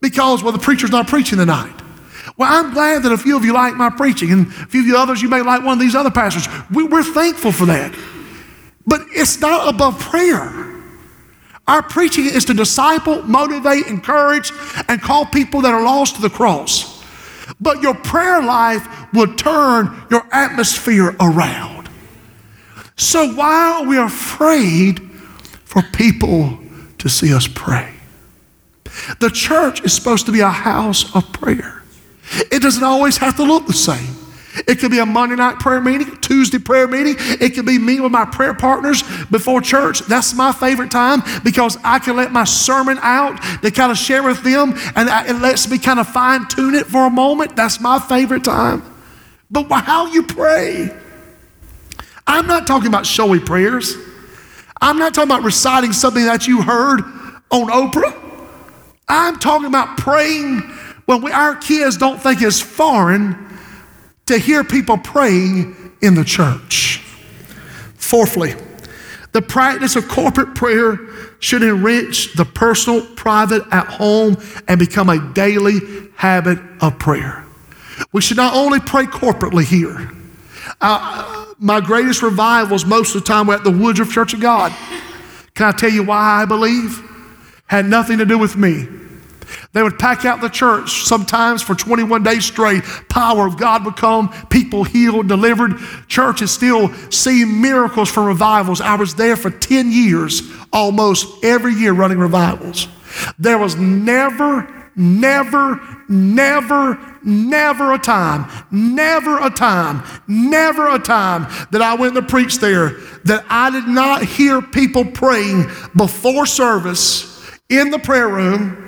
because, 0.00 0.42
well, 0.42 0.52
the 0.52 0.58
preacher's 0.58 0.90
not 0.90 1.08
preaching 1.08 1.38
tonight. 1.38 1.74
Well, 2.36 2.50
I'm 2.50 2.72
glad 2.72 3.02
that 3.02 3.12
a 3.12 3.18
few 3.18 3.36
of 3.36 3.44
you 3.44 3.52
like 3.52 3.74
my 3.74 3.90
preaching, 3.90 4.32
and 4.32 4.46
a 4.46 4.66
few 4.66 4.80
of 4.80 4.86
you 4.86 4.96
others, 4.96 5.20
you 5.20 5.28
may 5.28 5.42
like 5.42 5.62
one 5.62 5.74
of 5.74 5.80
these 5.80 5.94
other 5.94 6.10
pastors. 6.10 6.48
We, 6.72 6.84
we're 6.84 7.02
thankful 7.02 7.52
for 7.52 7.66
that. 7.66 7.94
But 8.86 9.02
it's 9.10 9.40
not 9.40 9.68
above 9.68 10.00
prayer. 10.00 10.81
Our 11.68 11.82
preaching 11.82 12.24
is 12.24 12.44
to 12.46 12.54
disciple, 12.54 13.22
motivate, 13.22 13.86
encourage, 13.86 14.52
and 14.88 15.00
call 15.00 15.26
people 15.26 15.60
that 15.62 15.72
are 15.72 15.84
lost 15.84 16.16
to 16.16 16.22
the 16.22 16.30
cross. 16.30 17.04
But 17.60 17.82
your 17.82 17.94
prayer 17.94 18.42
life 18.42 18.86
will 19.12 19.34
turn 19.34 20.04
your 20.10 20.26
atmosphere 20.32 21.14
around. 21.20 21.88
So 22.96 23.32
why 23.34 23.80
are 23.80 23.84
we 23.84 23.98
afraid 23.98 25.00
for 25.64 25.82
people 25.82 26.58
to 26.98 27.08
see 27.08 27.32
us 27.32 27.48
pray? 27.48 27.94
The 29.20 29.30
church 29.30 29.82
is 29.82 29.92
supposed 29.92 30.26
to 30.26 30.32
be 30.32 30.40
a 30.40 30.48
house 30.48 31.14
of 31.14 31.32
prayer. 31.32 31.82
It 32.50 32.62
doesn't 32.62 32.84
always 32.84 33.16
have 33.18 33.36
to 33.36 33.44
look 33.44 33.66
the 33.66 33.72
same. 33.72 34.21
It 34.66 34.78
could 34.78 34.90
be 34.90 34.98
a 34.98 35.06
Monday 35.06 35.36
night 35.36 35.58
prayer 35.58 35.80
meeting, 35.80 36.16
Tuesday 36.18 36.58
prayer 36.58 36.86
meeting. 36.86 37.16
It 37.18 37.54
could 37.54 37.64
be 37.64 37.78
me 37.78 38.00
with 38.00 38.12
my 38.12 38.24
prayer 38.24 38.54
partners 38.54 39.02
before 39.30 39.60
church. 39.60 40.00
That's 40.00 40.34
my 40.34 40.52
favorite 40.52 40.90
time 40.90 41.22
because 41.42 41.78
I 41.82 41.98
can 41.98 42.16
let 42.16 42.32
my 42.32 42.44
sermon 42.44 42.98
out 43.00 43.40
to 43.62 43.70
kind 43.70 43.90
of 43.90 43.96
share 43.96 44.22
with 44.22 44.42
them 44.42 44.74
and 44.94 45.08
it 45.28 45.40
lets 45.40 45.70
me 45.70 45.78
kind 45.78 45.98
of 45.98 46.08
fine 46.08 46.46
tune 46.48 46.74
it 46.74 46.86
for 46.86 47.06
a 47.06 47.10
moment. 47.10 47.56
That's 47.56 47.80
my 47.80 47.98
favorite 47.98 48.44
time. 48.44 48.82
But 49.50 49.68
how 49.70 50.06
you 50.06 50.22
pray. 50.22 50.94
I'm 52.26 52.46
not 52.46 52.66
talking 52.66 52.88
about 52.88 53.06
showy 53.06 53.40
prayers. 53.40 53.96
I'm 54.80 54.98
not 54.98 55.14
talking 55.14 55.30
about 55.30 55.44
reciting 55.44 55.92
something 55.92 56.24
that 56.24 56.46
you 56.46 56.62
heard 56.62 57.00
on 57.50 57.68
Oprah. 57.68 58.18
I'm 59.08 59.38
talking 59.38 59.66
about 59.66 59.96
praying 59.98 60.60
when 61.06 61.22
we, 61.22 61.32
our 61.32 61.56
kids 61.56 61.96
don't 61.96 62.20
think 62.20 62.40
it's 62.42 62.60
foreign 62.60 63.51
to 64.26 64.38
hear 64.38 64.64
people 64.64 64.98
praying 64.98 65.92
in 66.00 66.14
the 66.14 66.24
church. 66.24 66.98
Fourthly, 67.96 68.54
the 69.32 69.42
practice 69.42 69.96
of 69.96 70.08
corporate 70.08 70.54
prayer 70.54 70.98
should 71.38 71.62
enrich 71.62 72.34
the 72.34 72.44
personal, 72.44 73.04
private, 73.16 73.62
at 73.72 73.86
home, 73.86 74.36
and 74.68 74.78
become 74.78 75.08
a 75.08 75.32
daily 75.32 75.80
habit 76.16 76.58
of 76.80 76.98
prayer. 76.98 77.44
We 78.12 78.20
should 78.20 78.36
not 78.36 78.54
only 78.54 78.80
pray 78.80 79.04
corporately 79.04 79.64
here. 79.64 80.10
Uh, 80.80 81.46
my 81.58 81.80
greatest 81.80 82.22
revivals 82.22 82.84
most 82.84 83.14
of 83.14 83.22
the 83.22 83.26
time 83.26 83.46
were 83.46 83.54
at 83.54 83.64
the 83.64 83.70
Woodruff 83.70 84.12
Church 84.12 84.34
of 84.34 84.40
God. 84.40 84.72
Can 85.54 85.66
I 85.66 85.72
tell 85.72 85.90
you 85.90 86.02
why 86.02 86.42
I 86.42 86.44
believe? 86.44 87.00
Had 87.66 87.86
nothing 87.86 88.18
to 88.18 88.26
do 88.26 88.38
with 88.38 88.56
me. 88.56 88.86
They 89.72 89.82
would 89.82 89.98
pack 89.98 90.24
out 90.24 90.40
the 90.40 90.48
church 90.48 91.04
sometimes 91.04 91.62
for 91.62 91.74
21 91.74 92.22
days 92.22 92.44
straight. 92.44 92.82
Power 93.08 93.46
of 93.46 93.58
God 93.58 93.84
would 93.84 93.96
come, 93.96 94.28
people 94.48 94.84
healed, 94.84 95.28
delivered. 95.28 95.78
Churches 96.08 96.50
still 96.50 96.92
see 97.10 97.44
miracles 97.44 98.10
from 98.10 98.26
revivals. 98.26 98.80
I 98.80 98.96
was 98.96 99.14
there 99.14 99.36
for 99.36 99.50
10 99.50 99.90
years, 99.90 100.42
almost 100.72 101.44
every 101.44 101.74
year 101.74 101.92
running 101.92 102.18
revivals. 102.18 102.88
There 103.38 103.58
was 103.58 103.76
never, 103.76 104.90
never, 104.96 105.80
never, 106.08 107.18
never 107.24 107.92
a 107.92 107.98
time, 107.98 108.50
never 108.70 109.38
a 109.38 109.50
time, 109.50 110.02
never 110.28 110.88
a 110.94 110.98
time 110.98 111.46
that 111.70 111.82
I 111.82 111.94
went 111.94 112.14
to 112.14 112.22
preach 112.22 112.58
there 112.58 112.90
that 113.24 113.44
I 113.48 113.70
did 113.70 113.86
not 113.86 114.22
hear 114.22 114.60
people 114.60 115.04
praying 115.04 115.70
before 115.96 116.46
service 116.46 117.50
in 117.68 117.90
the 117.90 117.98
prayer 117.98 118.28
room 118.28 118.81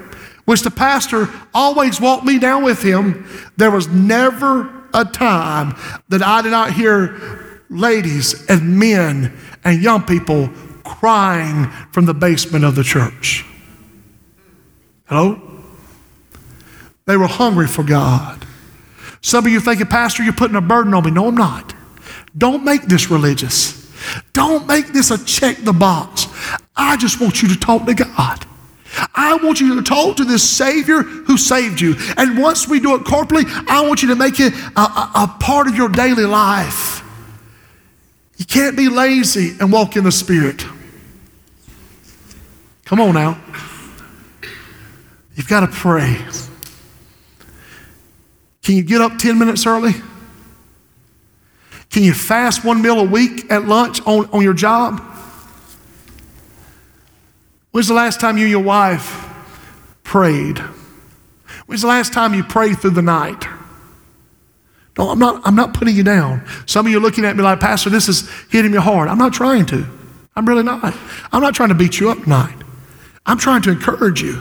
which 0.45 0.63
the 0.63 0.71
pastor 0.71 1.29
always 1.53 2.01
walked 2.01 2.25
me 2.25 2.39
down 2.39 2.63
with 2.65 2.83
him, 2.83 3.27
there 3.57 3.71
was 3.71 3.89
never 3.89 4.71
a 4.93 5.05
time 5.05 5.75
that 6.09 6.23
I 6.23 6.43
did 6.43 6.51
not 6.51 6.73
hear 6.73 7.65
ladies 7.69 8.49
and 8.49 8.79
men 8.79 9.37
and 9.65 9.83
young 9.83 10.03
people 10.03 10.51
crying 10.85 11.71
from 11.93 12.07
the 12.07 12.15
basement 12.15 12.65
of 12.65 12.75
the 12.75 12.85
church. 12.85 13.45
Hello? 15.07 15.41
They 17.07 17.17
were 17.17 17.27
hungry 17.27 17.67
for 17.67 17.83
God. 17.83 18.47
Some 19.21 19.47
of 19.47 19.53
you 19.53 19.61
thinking, 19.61 19.87
Pastor, 19.87 20.23
you're 20.23 20.33
putting 20.33 20.57
a 20.57 20.61
burden 20.61 20.95
on 20.95 21.05
me. 21.05 21.11
No, 21.11 21.29
I'm 21.29 21.35
not. 21.35 21.75
Don't 22.37 22.65
make 22.65 22.83
this 22.83 23.11
religious. 23.11 23.91
Don't 24.33 24.67
make 24.67 24.89
this 24.89 25.11
a 25.11 25.23
check 25.25 25.59
the 25.59 25.73
box. 25.73 26.27
I 26.77 26.97
just 26.97 27.21
want 27.21 27.43
you 27.43 27.49
to 27.49 27.59
talk 27.59 27.87
to 27.87 27.95
God. 27.95 28.47
I 29.15 29.39
want 29.43 29.61
you 29.61 29.77
to 29.77 29.83
talk 29.83 30.17
to 30.17 30.25
this 30.25 30.49
Savior 30.49 31.03
who 31.03 31.37
saved 31.37 31.81
you. 31.81 31.97
And 32.17 32.39
once 32.39 32.69
we 32.69 32.81
do 32.81 32.95
it 32.95 33.03
corporately, 33.03 33.45
I 33.69 33.87
want 33.87 34.03
you 34.03 34.09
to 34.09 34.17
make 34.17 34.41
it 34.41 34.55
a, 34.77 34.81
a, 34.81 35.11
a 35.15 35.37
part 35.41 35.67
of 35.69 35.77
your 35.77 35.89
daily 35.89 36.27
life. 36.27 37.03
You 38.37 38.45
can't 38.45 38.77
be 38.77 38.89
lazy 38.89 39.57
and 39.61 39.73
walk 39.73 39.97
in 39.97 40.05
the 40.05 40.13
Spirit. 40.13 40.65
Come 42.85 43.01
on 43.01 43.15
now. 43.15 43.41
You've 45.35 45.49
got 45.49 45.61
to 45.61 45.69
pray. 45.69 46.19
Can 48.63 48.77
you 48.77 48.83
get 48.83 49.01
up 49.01 49.19
10 49.19 49.39
minutes 49.39 49.67
early? 49.67 49.93
Can 51.91 52.03
you 52.03 52.13
fast 52.13 52.65
one 52.65 52.83
meal 52.83 52.99
a 52.99 53.05
week 53.05 53.51
at 53.51 53.67
lunch 53.67 54.01
on, 54.07 54.29
on 54.31 54.43
your 54.43 54.55
job? 54.55 55.01
When's 57.75 57.89
the 57.89 57.95
last 57.95 58.21
time 58.21 58.39
you 58.39 58.45
and 58.45 58.53
your 58.53 58.63
wife 58.63 59.29
prayed? 60.05 60.61
When's 61.67 61.83
the 61.83 61.89
last 61.89 62.13
time 62.13 62.33
you 62.33 62.45
prayed 62.45 62.79
through 62.79 62.91
the 62.93 63.03
night? 63.03 63.47
No, 64.97 65.11
I'm 65.11 65.19
not, 65.19 65.43
I'm 65.45 65.57
not 65.57 65.75
putting 65.75 65.97
you 65.97 66.05
down. 66.05 66.47
Some 66.67 66.87
of 66.87 66.93
you 66.93 66.99
are 66.99 67.01
looking 67.01 67.25
at 67.25 67.37
me 67.37 67.43
like, 67.43 67.59
Pastor, 67.59 67.91
this 67.91 68.09
is 68.09 68.31
hitting 68.49 68.71
me 68.71 68.79
hard. 68.79 69.09
I'm 69.09 69.19
not 69.19 69.33
trying 69.33 69.67
to. 69.67 69.85
I'm 70.37 70.47
really 70.47 70.63
not. 70.63 70.95
I'm 71.33 71.43
not 71.43 71.57
trying 71.57 71.71
to 71.71 71.75
beat 71.75 71.99
you 71.99 72.11
up 72.11 72.23
tonight. 72.23 72.55
I'm 73.27 73.39
trying 73.39 73.63
to 73.63 73.73
encourage 73.73 74.23
you. 74.23 74.41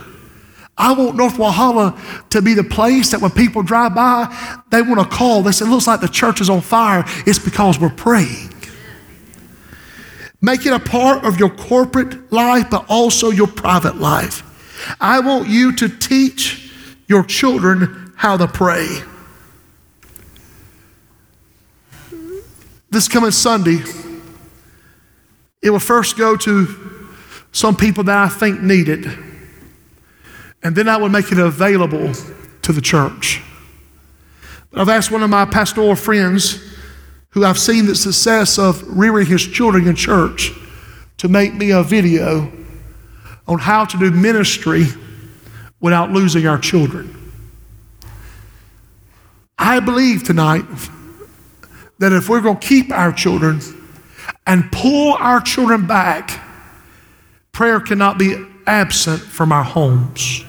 I 0.78 0.92
want 0.92 1.16
North 1.16 1.34
Walhalla 1.34 2.28
to 2.28 2.40
be 2.40 2.54
the 2.54 2.62
place 2.62 3.10
that 3.10 3.20
when 3.20 3.32
people 3.32 3.64
drive 3.64 3.96
by, 3.96 4.62
they 4.70 4.80
want 4.80 5.00
to 5.00 5.06
call. 5.06 5.42
They 5.42 5.50
say, 5.50 5.64
it 5.64 5.70
looks 5.70 5.88
like 5.88 6.00
the 6.00 6.06
church 6.06 6.40
is 6.40 6.48
on 6.48 6.60
fire. 6.60 7.02
It's 7.26 7.40
because 7.40 7.80
we're 7.80 7.90
praying. 7.90 8.53
Make 10.44 10.66
it 10.66 10.74
a 10.74 10.78
part 10.78 11.24
of 11.24 11.40
your 11.40 11.48
corporate 11.48 12.30
life, 12.30 12.68
but 12.70 12.84
also 12.90 13.30
your 13.30 13.46
private 13.46 13.96
life. 13.96 14.42
I 15.00 15.20
want 15.20 15.48
you 15.48 15.74
to 15.76 15.88
teach 15.88 16.70
your 17.06 17.24
children 17.24 18.12
how 18.14 18.36
to 18.36 18.46
pray. 18.46 18.86
This 22.90 23.08
coming 23.08 23.30
Sunday, 23.30 23.78
it 25.62 25.70
will 25.70 25.78
first 25.78 26.18
go 26.18 26.36
to 26.36 27.08
some 27.52 27.74
people 27.74 28.04
that 28.04 28.18
I 28.18 28.28
think 28.28 28.60
need 28.60 28.90
it. 28.90 29.06
And 30.62 30.76
then 30.76 30.90
I 30.90 30.98
will 30.98 31.08
make 31.08 31.32
it 31.32 31.38
available 31.38 32.12
to 32.60 32.70
the 32.70 32.82
church. 32.82 33.40
I've 34.74 34.90
asked 34.90 35.10
one 35.10 35.22
of 35.22 35.30
my 35.30 35.46
pastoral 35.46 35.96
friends 35.96 36.73
who 37.34 37.44
I've 37.44 37.58
seen 37.58 37.86
the 37.86 37.96
success 37.96 38.58
of 38.60 38.96
rearing 38.96 39.26
his 39.26 39.44
children 39.44 39.88
in 39.88 39.96
church 39.96 40.52
to 41.18 41.28
make 41.28 41.52
me 41.52 41.72
a 41.72 41.82
video 41.82 42.50
on 43.48 43.58
how 43.58 43.84
to 43.84 43.98
do 43.98 44.12
ministry 44.12 44.84
without 45.80 46.12
losing 46.12 46.46
our 46.46 46.58
children. 46.58 47.32
I 49.58 49.80
believe 49.80 50.22
tonight 50.22 50.64
that 51.98 52.12
if 52.12 52.28
we're 52.28 52.40
going 52.40 52.58
to 52.58 52.66
keep 52.66 52.92
our 52.92 53.12
children 53.12 53.60
and 54.46 54.70
pull 54.70 55.14
our 55.14 55.40
children 55.40 55.88
back, 55.88 56.40
prayer 57.50 57.80
cannot 57.80 58.16
be 58.16 58.36
absent 58.64 59.20
from 59.20 59.50
our 59.50 59.64
homes. 59.64 60.44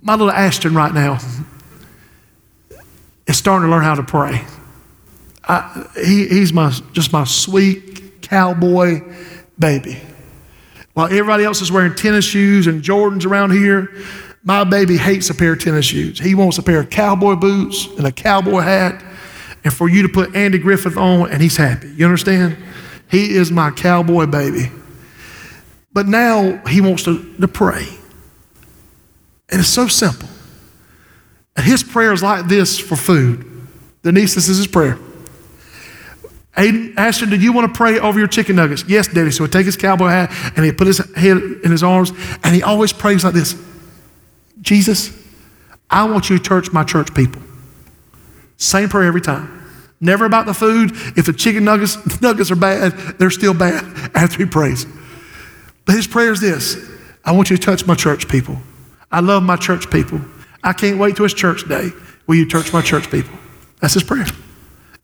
My 0.00 0.12
little 0.12 0.30
Ashton 0.30 0.74
right 0.74 0.94
now 0.94 1.18
starting 3.32 3.66
to 3.66 3.70
learn 3.70 3.84
how 3.84 3.94
to 3.94 4.02
pray. 4.02 4.44
I, 5.44 5.86
he, 5.96 6.28
he's 6.28 6.52
my, 6.52 6.70
just 6.92 7.12
my 7.12 7.24
sweet 7.24 8.22
cowboy 8.22 9.00
baby. 9.58 10.00
While 10.94 11.06
everybody 11.06 11.44
else 11.44 11.60
is 11.60 11.72
wearing 11.72 11.94
tennis 11.94 12.24
shoes 12.24 12.66
and 12.66 12.82
Jordans 12.82 13.24
around 13.24 13.52
here, 13.52 13.92
my 14.44 14.64
baby 14.64 14.96
hates 14.96 15.30
a 15.30 15.34
pair 15.34 15.52
of 15.52 15.60
tennis 15.60 15.86
shoes. 15.86 16.18
He 16.18 16.34
wants 16.34 16.58
a 16.58 16.62
pair 16.62 16.80
of 16.80 16.90
cowboy 16.90 17.36
boots 17.36 17.86
and 17.96 18.06
a 18.06 18.12
cowboy 18.12 18.60
hat, 18.60 19.02
and 19.64 19.72
for 19.72 19.88
you 19.88 20.02
to 20.02 20.08
put 20.08 20.34
Andy 20.34 20.58
Griffith 20.58 20.96
on, 20.96 21.30
and 21.30 21.40
he's 21.40 21.56
happy. 21.56 21.88
You 21.90 22.04
understand? 22.04 22.56
He 23.10 23.34
is 23.34 23.50
my 23.50 23.70
cowboy 23.70 24.26
baby. 24.26 24.70
But 25.92 26.06
now 26.06 26.56
he 26.66 26.80
wants 26.80 27.04
to, 27.04 27.34
to 27.36 27.48
pray. 27.48 27.86
And 29.50 29.60
it's 29.60 29.68
so 29.68 29.86
simple. 29.86 30.28
His 31.56 31.82
prayer 31.82 32.12
is 32.12 32.22
like 32.22 32.46
this 32.46 32.78
for 32.78 32.96
food. 32.96 33.48
Denise, 34.02 34.34
this 34.34 34.48
is 34.48 34.58
his 34.58 34.66
prayer. 34.66 34.98
Aiden, 36.56 36.94
Ashton, 36.96 37.30
do 37.30 37.36
you 37.36 37.52
want 37.52 37.72
to 37.72 37.76
pray 37.76 37.98
over 37.98 38.18
your 38.18 38.28
chicken 38.28 38.56
nuggets? 38.56 38.84
Yes, 38.86 39.08
Daddy. 39.08 39.30
So 39.30 39.44
he 39.44 39.50
take 39.50 39.64
his 39.64 39.76
cowboy 39.76 40.08
hat 40.08 40.30
and 40.56 40.64
he 40.64 40.72
put 40.72 40.86
his 40.86 40.98
head 41.14 41.36
in 41.36 41.70
his 41.70 41.82
arms 41.82 42.12
and 42.42 42.54
he 42.54 42.62
always 42.62 42.92
prays 42.92 43.24
like 43.24 43.34
this. 43.34 43.56
Jesus, 44.60 45.18
I 45.90 46.04
want 46.04 46.30
you 46.30 46.38
to 46.38 46.42
church 46.44 46.72
my 46.72 46.84
church 46.84 47.14
people. 47.14 47.40
Same 48.58 48.88
prayer 48.88 49.08
every 49.08 49.20
time. 49.20 49.60
Never 50.00 50.24
about 50.24 50.46
the 50.46 50.54
food. 50.54 50.92
If 51.16 51.26
the 51.26 51.32
chicken 51.32 51.64
nuggets, 51.64 52.20
nuggets 52.20 52.50
are 52.50 52.56
bad, 52.56 52.92
they're 53.18 53.30
still 53.30 53.54
bad 53.54 53.84
after 54.14 54.38
he 54.38 54.46
prays. 54.46 54.86
But 55.84 55.94
his 55.94 56.06
prayer 56.06 56.32
is 56.32 56.40
this 56.40 56.76
I 57.24 57.32
want 57.32 57.50
you 57.50 57.56
to 57.56 57.62
touch 57.62 57.86
my 57.86 57.94
church 57.94 58.28
people. 58.28 58.58
I 59.10 59.20
love 59.20 59.42
my 59.42 59.56
church 59.56 59.90
people. 59.90 60.20
I 60.62 60.72
can't 60.72 60.98
wait 60.98 61.16
till 61.16 61.24
it's 61.24 61.34
church 61.34 61.68
day. 61.68 61.90
Will 62.26 62.36
you 62.36 62.48
touch 62.48 62.72
my 62.72 62.82
church 62.82 63.10
people? 63.10 63.36
That's 63.80 63.94
his 63.94 64.04
prayer. 64.04 64.26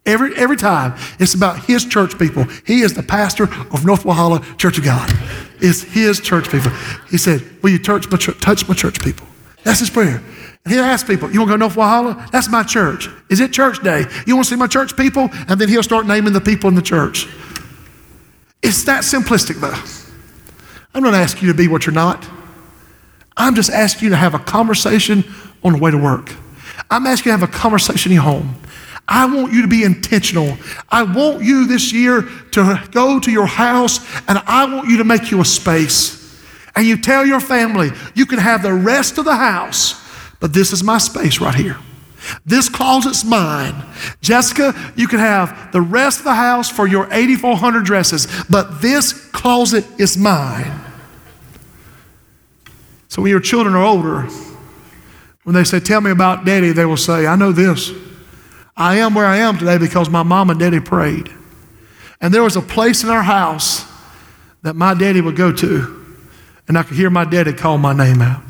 Every, 0.06 0.34
every 0.36 0.56
time, 0.56 0.94
it's 1.18 1.34
about 1.34 1.64
his 1.66 1.84
church 1.84 2.18
people. 2.18 2.44
He 2.64 2.80
is 2.80 2.94
the 2.94 3.02
pastor 3.02 3.44
of 3.44 3.84
North 3.84 4.04
Walhalla 4.04 4.56
Church 4.56 4.78
of 4.78 4.84
God. 4.84 5.12
It's 5.60 5.82
his 5.82 6.20
church 6.20 6.48
people. 6.48 6.70
He 7.10 7.18
said, 7.18 7.44
Will 7.62 7.70
you 7.70 7.78
touch 7.78 8.10
my, 8.10 8.16
touch 8.16 8.66
my 8.68 8.74
church 8.74 9.02
people? 9.02 9.26
That's 9.64 9.80
his 9.80 9.90
prayer. 9.90 10.22
And 10.64 10.72
he'll 10.72 10.84
ask 10.84 11.06
people, 11.06 11.30
You 11.30 11.40
want 11.40 11.50
to 11.50 11.58
go 11.58 11.68
to 11.68 11.74
North 11.74 11.74
Walhalla? 11.74 12.30
That's 12.30 12.48
my 12.48 12.62
church. 12.62 13.10
Is 13.28 13.40
it 13.40 13.52
church 13.52 13.82
day? 13.82 14.04
You 14.26 14.36
want 14.36 14.46
to 14.46 14.50
see 14.54 14.56
my 14.56 14.66
church 14.66 14.96
people? 14.96 15.28
And 15.48 15.60
then 15.60 15.68
he'll 15.68 15.82
start 15.82 16.06
naming 16.06 16.32
the 16.32 16.40
people 16.40 16.68
in 16.68 16.74
the 16.74 16.82
church. 16.82 17.28
It's 18.62 18.84
that 18.84 19.02
simplistic, 19.02 19.60
though. 19.60 19.78
I'm 20.94 21.02
not 21.02 21.14
asking 21.14 21.46
you 21.46 21.52
to 21.52 21.56
be 21.56 21.68
what 21.68 21.84
you're 21.84 21.94
not. 21.94 22.26
I'm 23.38 23.54
just 23.54 23.70
asking 23.70 24.06
you 24.06 24.10
to 24.10 24.16
have 24.16 24.34
a 24.34 24.38
conversation 24.38 25.24
on 25.62 25.72
the 25.72 25.78
way 25.78 25.90
to 25.90 25.96
work. 25.96 26.34
I'm 26.90 27.06
asking 27.06 27.30
you 27.30 27.36
to 27.36 27.40
have 27.40 27.48
a 27.48 27.52
conversation 27.52 28.12
your 28.12 28.22
home. 28.22 28.56
I 29.06 29.24
want 29.24 29.52
you 29.52 29.62
to 29.62 29.68
be 29.68 29.84
intentional. 29.84 30.58
I 30.90 31.02
want 31.02 31.42
you 31.42 31.66
this 31.66 31.92
year 31.92 32.28
to 32.50 32.82
go 32.90 33.18
to 33.18 33.30
your 33.30 33.46
house 33.46 34.00
and 34.28 34.38
I 34.46 34.66
want 34.66 34.88
you 34.88 34.98
to 34.98 35.04
make 35.04 35.30
you 35.30 35.40
a 35.40 35.44
space. 35.44 36.18
And 36.76 36.86
you 36.86 36.98
tell 36.98 37.24
your 37.24 37.40
family, 37.40 37.90
you 38.14 38.26
can 38.26 38.38
have 38.38 38.62
the 38.62 38.72
rest 38.72 39.16
of 39.16 39.24
the 39.24 39.34
house, 39.34 40.04
but 40.40 40.52
this 40.52 40.72
is 40.72 40.84
my 40.84 40.98
space 40.98 41.40
right 41.40 41.54
here. 41.54 41.78
This 42.44 42.68
closet's 42.68 43.24
mine. 43.24 43.74
Jessica, 44.20 44.74
you 44.94 45.08
can 45.08 45.20
have 45.20 45.72
the 45.72 45.80
rest 45.80 46.18
of 46.18 46.24
the 46.24 46.34
house 46.34 46.70
for 46.70 46.86
your 46.86 47.08
8,400 47.10 47.84
dresses, 47.84 48.26
but 48.50 48.82
this 48.82 49.30
closet 49.30 49.84
is 49.98 50.16
mine. 50.18 50.87
So 53.08 53.22
when 53.22 53.30
your 53.30 53.40
children 53.40 53.74
are 53.74 53.82
older, 53.82 54.22
when 55.44 55.54
they 55.54 55.64
say, 55.64 55.80
Tell 55.80 56.00
me 56.00 56.10
about 56.10 56.44
daddy, 56.44 56.72
they 56.72 56.84
will 56.84 56.96
say, 56.96 57.26
I 57.26 57.36
know 57.36 57.52
this. 57.52 57.90
I 58.76 58.96
am 58.96 59.14
where 59.14 59.26
I 59.26 59.38
am 59.38 59.58
today 59.58 59.78
because 59.78 60.08
my 60.08 60.22
mom 60.22 60.50
and 60.50 60.60
daddy 60.60 60.78
prayed. 60.78 61.30
And 62.20 62.32
there 62.32 62.42
was 62.42 62.56
a 62.56 62.62
place 62.62 63.02
in 63.02 63.08
our 63.08 63.22
house 63.22 63.84
that 64.62 64.74
my 64.74 64.94
daddy 64.94 65.20
would 65.20 65.36
go 65.36 65.52
to, 65.52 66.06
and 66.68 66.76
I 66.76 66.82
could 66.82 66.96
hear 66.96 67.10
my 67.10 67.24
daddy 67.24 67.52
call 67.52 67.78
my 67.78 67.92
name 67.92 68.20
out. 68.20 68.42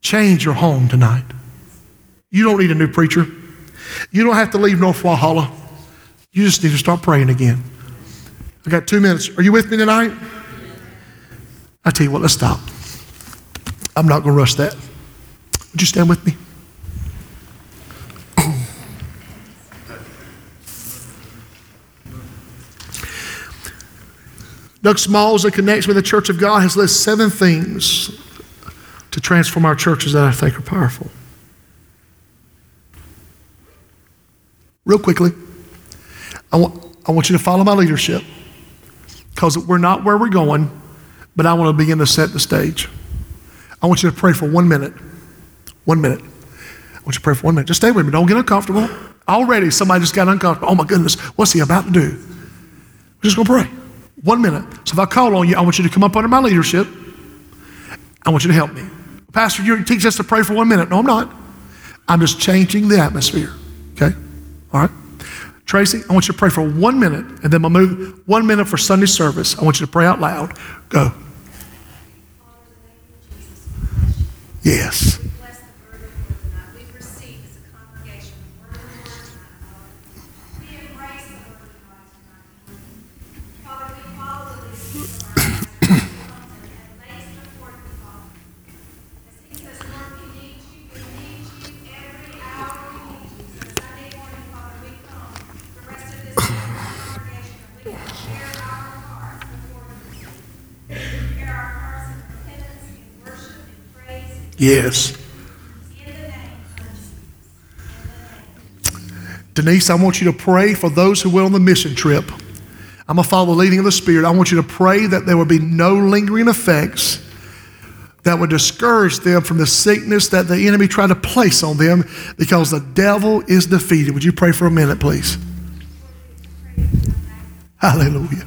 Change 0.00 0.44
your 0.44 0.54
home 0.54 0.88
tonight. 0.88 1.24
You 2.30 2.44
don't 2.44 2.58
need 2.58 2.70
a 2.70 2.74
new 2.74 2.88
preacher. 2.88 3.26
You 4.10 4.24
don't 4.24 4.34
have 4.34 4.50
to 4.52 4.58
leave 4.58 4.80
North 4.80 5.02
Walhalla. 5.02 5.50
You 6.32 6.44
just 6.44 6.62
need 6.62 6.70
to 6.70 6.78
start 6.78 7.02
praying 7.02 7.30
again. 7.30 7.62
I 8.66 8.70
got 8.70 8.86
two 8.86 9.00
minutes. 9.00 9.30
Are 9.36 9.42
you 9.42 9.52
with 9.52 9.70
me 9.70 9.76
tonight? 9.76 10.12
I 11.84 11.90
tell 11.90 12.04
you 12.04 12.10
what, 12.10 12.22
let's 12.22 12.34
stop. 12.34 12.60
I'm 13.98 14.06
not 14.06 14.22
going 14.22 14.32
to 14.32 14.38
rush 14.38 14.54
that. 14.54 14.76
Would 15.72 15.80
you 15.80 15.86
stand 15.88 16.08
with 16.08 16.24
me? 16.24 16.36
Doug 24.82 25.00
Smalls, 25.00 25.44
in 25.44 25.50
connection 25.50 25.88
with 25.88 25.96
the 25.96 26.08
Church 26.08 26.28
of 26.28 26.38
God, 26.38 26.60
has 26.60 26.76
listed 26.76 26.96
seven 26.96 27.28
things 27.28 28.16
to 29.10 29.20
transform 29.20 29.64
our 29.64 29.74
churches 29.74 30.12
that 30.12 30.22
I 30.22 30.30
think 30.30 30.56
are 30.56 30.62
powerful. 30.62 31.08
Real 34.84 35.00
quickly, 35.00 35.32
I 36.52 36.56
want, 36.56 36.96
I 37.04 37.10
want 37.10 37.28
you 37.28 37.36
to 37.36 37.42
follow 37.42 37.64
my 37.64 37.74
leadership 37.74 38.22
because 39.34 39.58
we're 39.58 39.78
not 39.78 40.04
where 40.04 40.16
we're 40.16 40.28
going, 40.28 40.70
but 41.34 41.46
I 41.46 41.54
want 41.54 41.68
to 41.68 41.72
begin 41.76 41.98
to 41.98 42.06
set 42.06 42.32
the 42.32 42.38
stage. 42.38 42.88
I 43.82 43.86
want 43.86 44.02
you 44.02 44.10
to 44.10 44.16
pray 44.16 44.32
for 44.32 44.48
one 44.48 44.68
minute. 44.68 44.92
One 45.84 46.00
minute. 46.00 46.20
I 46.20 47.00
want 47.04 47.06
you 47.06 47.12
to 47.12 47.20
pray 47.20 47.34
for 47.34 47.46
one 47.46 47.54
minute. 47.54 47.68
Just 47.68 47.80
stay 47.80 47.90
with 47.90 48.06
me. 48.06 48.12
Don't 48.12 48.26
get 48.26 48.36
uncomfortable. 48.36 48.88
Already 49.28 49.70
somebody 49.70 50.00
just 50.00 50.14
got 50.14 50.28
uncomfortable. 50.28 50.72
Oh 50.72 50.74
my 50.74 50.84
goodness, 50.84 51.18
what's 51.36 51.52
he 51.52 51.60
about 51.60 51.84
to 51.86 51.90
do? 51.90 52.18
We're 53.16 53.30
just 53.30 53.36
going 53.36 53.46
to 53.46 53.52
pray. 53.52 53.78
One 54.22 54.42
minute. 54.42 54.64
So 54.88 54.94
if 54.94 54.98
I 54.98 55.06
call 55.06 55.36
on 55.36 55.48
you, 55.48 55.56
I 55.56 55.60
want 55.60 55.78
you 55.78 55.84
to 55.84 55.90
come 55.90 56.02
up 56.02 56.16
under 56.16 56.28
my 56.28 56.40
leadership. 56.40 56.86
I 58.24 58.30
want 58.30 58.44
you 58.44 58.48
to 58.48 58.54
help 58.54 58.72
me. 58.72 58.84
Pastor, 59.32 59.62
you 59.62 59.84
teach 59.84 60.04
us 60.04 60.16
to 60.16 60.24
pray 60.24 60.42
for 60.42 60.54
one 60.54 60.68
minute. 60.68 60.88
No, 60.88 60.98
I'm 60.98 61.06
not. 61.06 61.32
I'm 62.08 62.20
just 62.20 62.40
changing 62.40 62.88
the 62.88 62.98
atmosphere. 62.98 63.52
Okay? 63.94 64.16
All 64.72 64.80
right? 64.80 64.90
Tracy, 65.66 66.00
I 66.08 66.12
want 66.14 66.26
you 66.26 66.32
to 66.32 66.38
pray 66.38 66.48
for 66.48 66.66
one 66.66 66.98
minute, 66.98 67.26
and 67.42 67.52
then 67.52 67.60
we'll 67.60 67.70
move 67.70 68.22
one 68.26 68.46
minute 68.46 68.66
for 68.66 68.78
Sunday 68.78 69.06
service. 69.06 69.58
I 69.58 69.64
want 69.64 69.80
you 69.80 69.86
to 69.86 69.92
pray 69.92 70.06
out 70.06 70.18
loud. 70.18 70.58
Go. 70.88 71.12
Yes. 74.68 75.18
Yes. 104.58 105.16
Denise, 109.54 109.90
I 109.90 109.94
want 109.94 110.20
you 110.20 110.30
to 110.30 110.36
pray 110.36 110.74
for 110.74 110.90
those 110.90 111.22
who 111.22 111.30
went 111.30 111.46
on 111.46 111.52
the 111.52 111.60
mission 111.60 111.94
trip. 111.94 112.30
I'm 113.08 113.16
going 113.16 113.24
to 113.24 113.28
follow 113.28 113.46
the 113.46 113.52
leading 113.52 113.78
of 113.78 113.84
the 113.84 113.92
Spirit. 113.92 114.26
I 114.26 114.30
want 114.30 114.50
you 114.50 114.60
to 114.60 114.68
pray 114.68 115.06
that 115.06 115.26
there 115.26 115.36
would 115.36 115.48
be 115.48 115.58
no 115.58 115.94
lingering 115.94 116.48
effects 116.48 117.24
that 118.24 118.38
would 118.38 118.50
discourage 118.50 119.20
them 119.20 119.42
from 119.42 119.58
the 119.58 119.66
sickness 119.66 120.28
that 120.28 120.48
the 120.48 120.68
enemy 120.68 120.86
tried 120.86 121.06
to 121.06 121.14
place 121.14 121.62
on 121.62 121.78
them 121.78 122.04
because 122.36 122.70
the 122.70 122.80
devil 122.80 123.42
is 123.48 123.66
defeated. 123.66 124.12
Would 124.12 124.24
you 124.24 124.32
pray 124.32 124.52
for 124.52 124.66
a 124.66 124.70
minute, 124.70 125.00
please? 125.00 125.38
Hallelujah. 127.78 128.46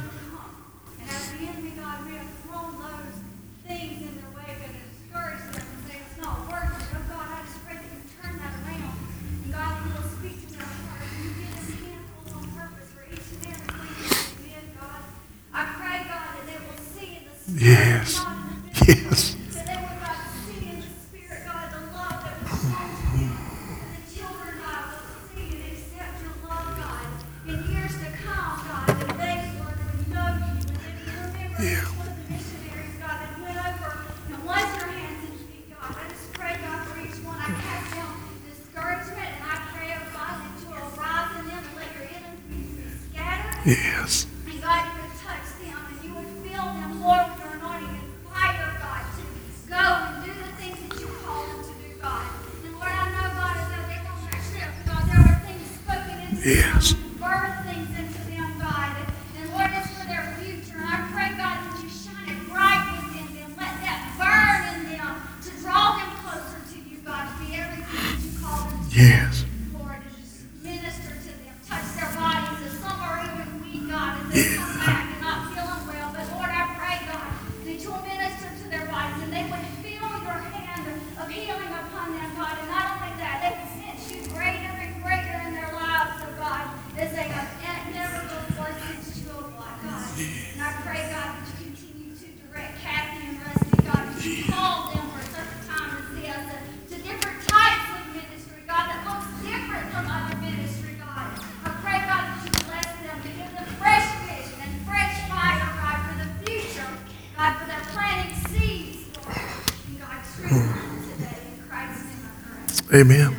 Amen. 112.93 113.37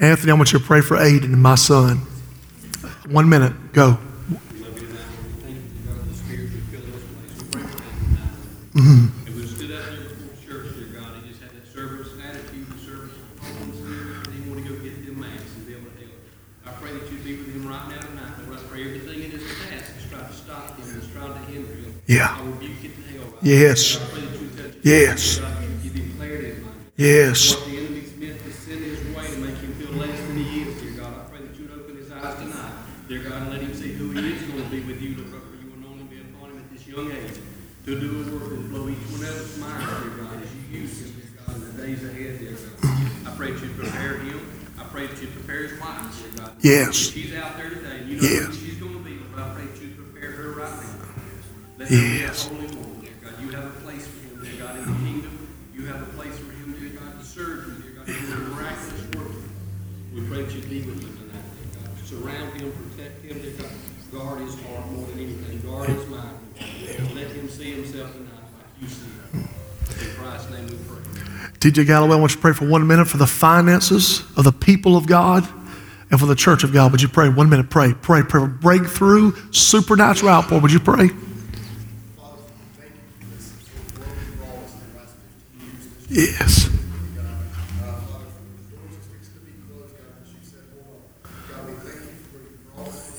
Anthony, 0.00 0.32
I 0.32 0.34
want 0.34 0.50
you 0.52 0.58
to 0.58 0.64
pray 0.64 0.80
for 0.80 0.96
Aiden, 0.96 1.30
my 1.30 1.56
son. 1.56 1.98
One 3.06 3.28
minute. 3.28 3.52
Go. 3.74 3.98
We 4.30 4.36
love 4.62 4.80
you 4.80 4.88
now. 4.88 5.00
We 27.54 27.65
Yes. 46.76 46.96
She's 46.96 47.32
out 47.34 47.56
there 47.56 47.70
today, 47.70 48.04
and 48.04 48.08
you 48.10 48.16
know 48.20 48.28
Yes. 48.28 48.52
she's 48.60 48.76
going 48.76 48.92
to 48.92 48.98
be, 49.00 49.16
but 49.32 49.42
I 49.42 49.48
pray 49.54 49.64
that 49.64 49.80
you 49.80 49.88
prepare 49.96 50.30
her 50.32 50.50
right 50.60 50.76
now. 50.76 51.08
Let 51.78 51.88
her 51.88 51.96
be 51.96 52.04
a 52.04 52.20
Yes. 52.28 52.46
holy 52.48 52.66
woman, 52.68 53.00
dear 53.00 53.16
God. 53.24 53.32
You 53.40 53.48
have 53.56 53.64
a 53.64 53.76
place 53.80 54.04
for 54.04 54.18
him, 54.28 54.44
dear 54.44 54.60
God, 54.60 54.76
in 54.76 54.84
the 54.84 54.98
kingdom. 55.08 55.34
You 55.74 55.86
have 55.86 56.02
a 56.02 56.10
place 56.12 56.36
for 56.36 56.52
him, 56.52 56.76
dear 56.78 56.92
God, 57.00 57.12
to 57.18 57.24
serve 57.24 57.64
you, 57.64 57.74
dear 57.80 57.92
God, 57.96 58.08
in 58.12 58.28
your 58.28 58.42
miraculous 58.52 59.04
work. 59.16 59.32
We 60.12 60.20
pray 60.28 60.42
that 60.44 60.52
you 60.52 60.60
be 60.68 60.80
with 60.84 61.00
him 61.00 61.16
tonight, 61.16 61.48
dear 61.56 61.70
God. 61.80 61.90
Surround 62.04 62.60
him, 62.60 62.68
protect 62.76 63.24
him, 63.24 63.40
dear 63.40 63.52
God. 63.56 63.72
Guard 64.12 64.40
his 64.44 64.54
heart 64.60 64.84
more 64.92 65.06
than 65.08 65.18
anything. 65.18 65.60
Guard 65.64 65.88
his 65.88 66.06
mind. 66.12 66.36
Let 67.16 67.28
him 67.32 67.48
see 67.48 67.72
himself 67.72 68.12
tonight 68.12 68.44
like 68.52 68.68
you 68.80 68.88
see 68.88 69.08
him. 69.32 69.48
In 69.96 70.14
Christ's 70.20 70.50
name 70.52 70.66
we 70.68 70.76
pray. 70.84 71.02
TJ 71.60 71.86
Galloway, 71.86 72.16
I 72.16 72.20
want 72.20 72.32
you 72.32 72.36
to 72.36 72.42
pray 72.42 72.52
for 72.52 72.66
one 72.68 72.86
minute 72.86 73.08
for 73.08 73.16
the 73.16 73.26
finances 73.26 74.22
of 74.36 74.44
the 74.44 74.52
people 74.52 74.94
of 74.96 75.06
God 75.06 75.48
and 76.10 76.20
for 76.20 76.26
the 76.26 76.34
church 76.34 76.64
of 76.64 76.72
God. 76.72 76.92
Would 76.92 77.02
you 77.02 77.08
pray? 77.08 77.28
One 77.28 77.48
minute, 77.48 77.70
pray. 77.70 77.94
Pray, 77.94 78.22
pray 78.22 78.40
for 78.40 78.46
breakthrough, 78.46 79.32
supernatural 79.50 80.32
outpour. 80.32 80.60
Would 80.60 80.72
you 80.72 80.80
pray? 80.80 81.10
Yes. 86.08 86.70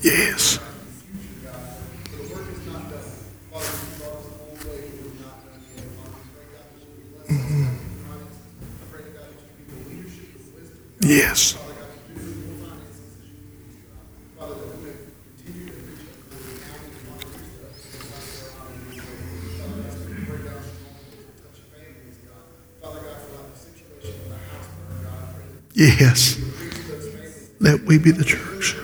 Yes. 0.01 0.59
Mm-hmm. 7.27 7.65
Yes. 11.01 11.66
Yes. 25.78 26.39
Let 27.59 27.84
we 27.84 27.99
be 27.99 28.09
the 28.09 28.23
church. 28.23 28.75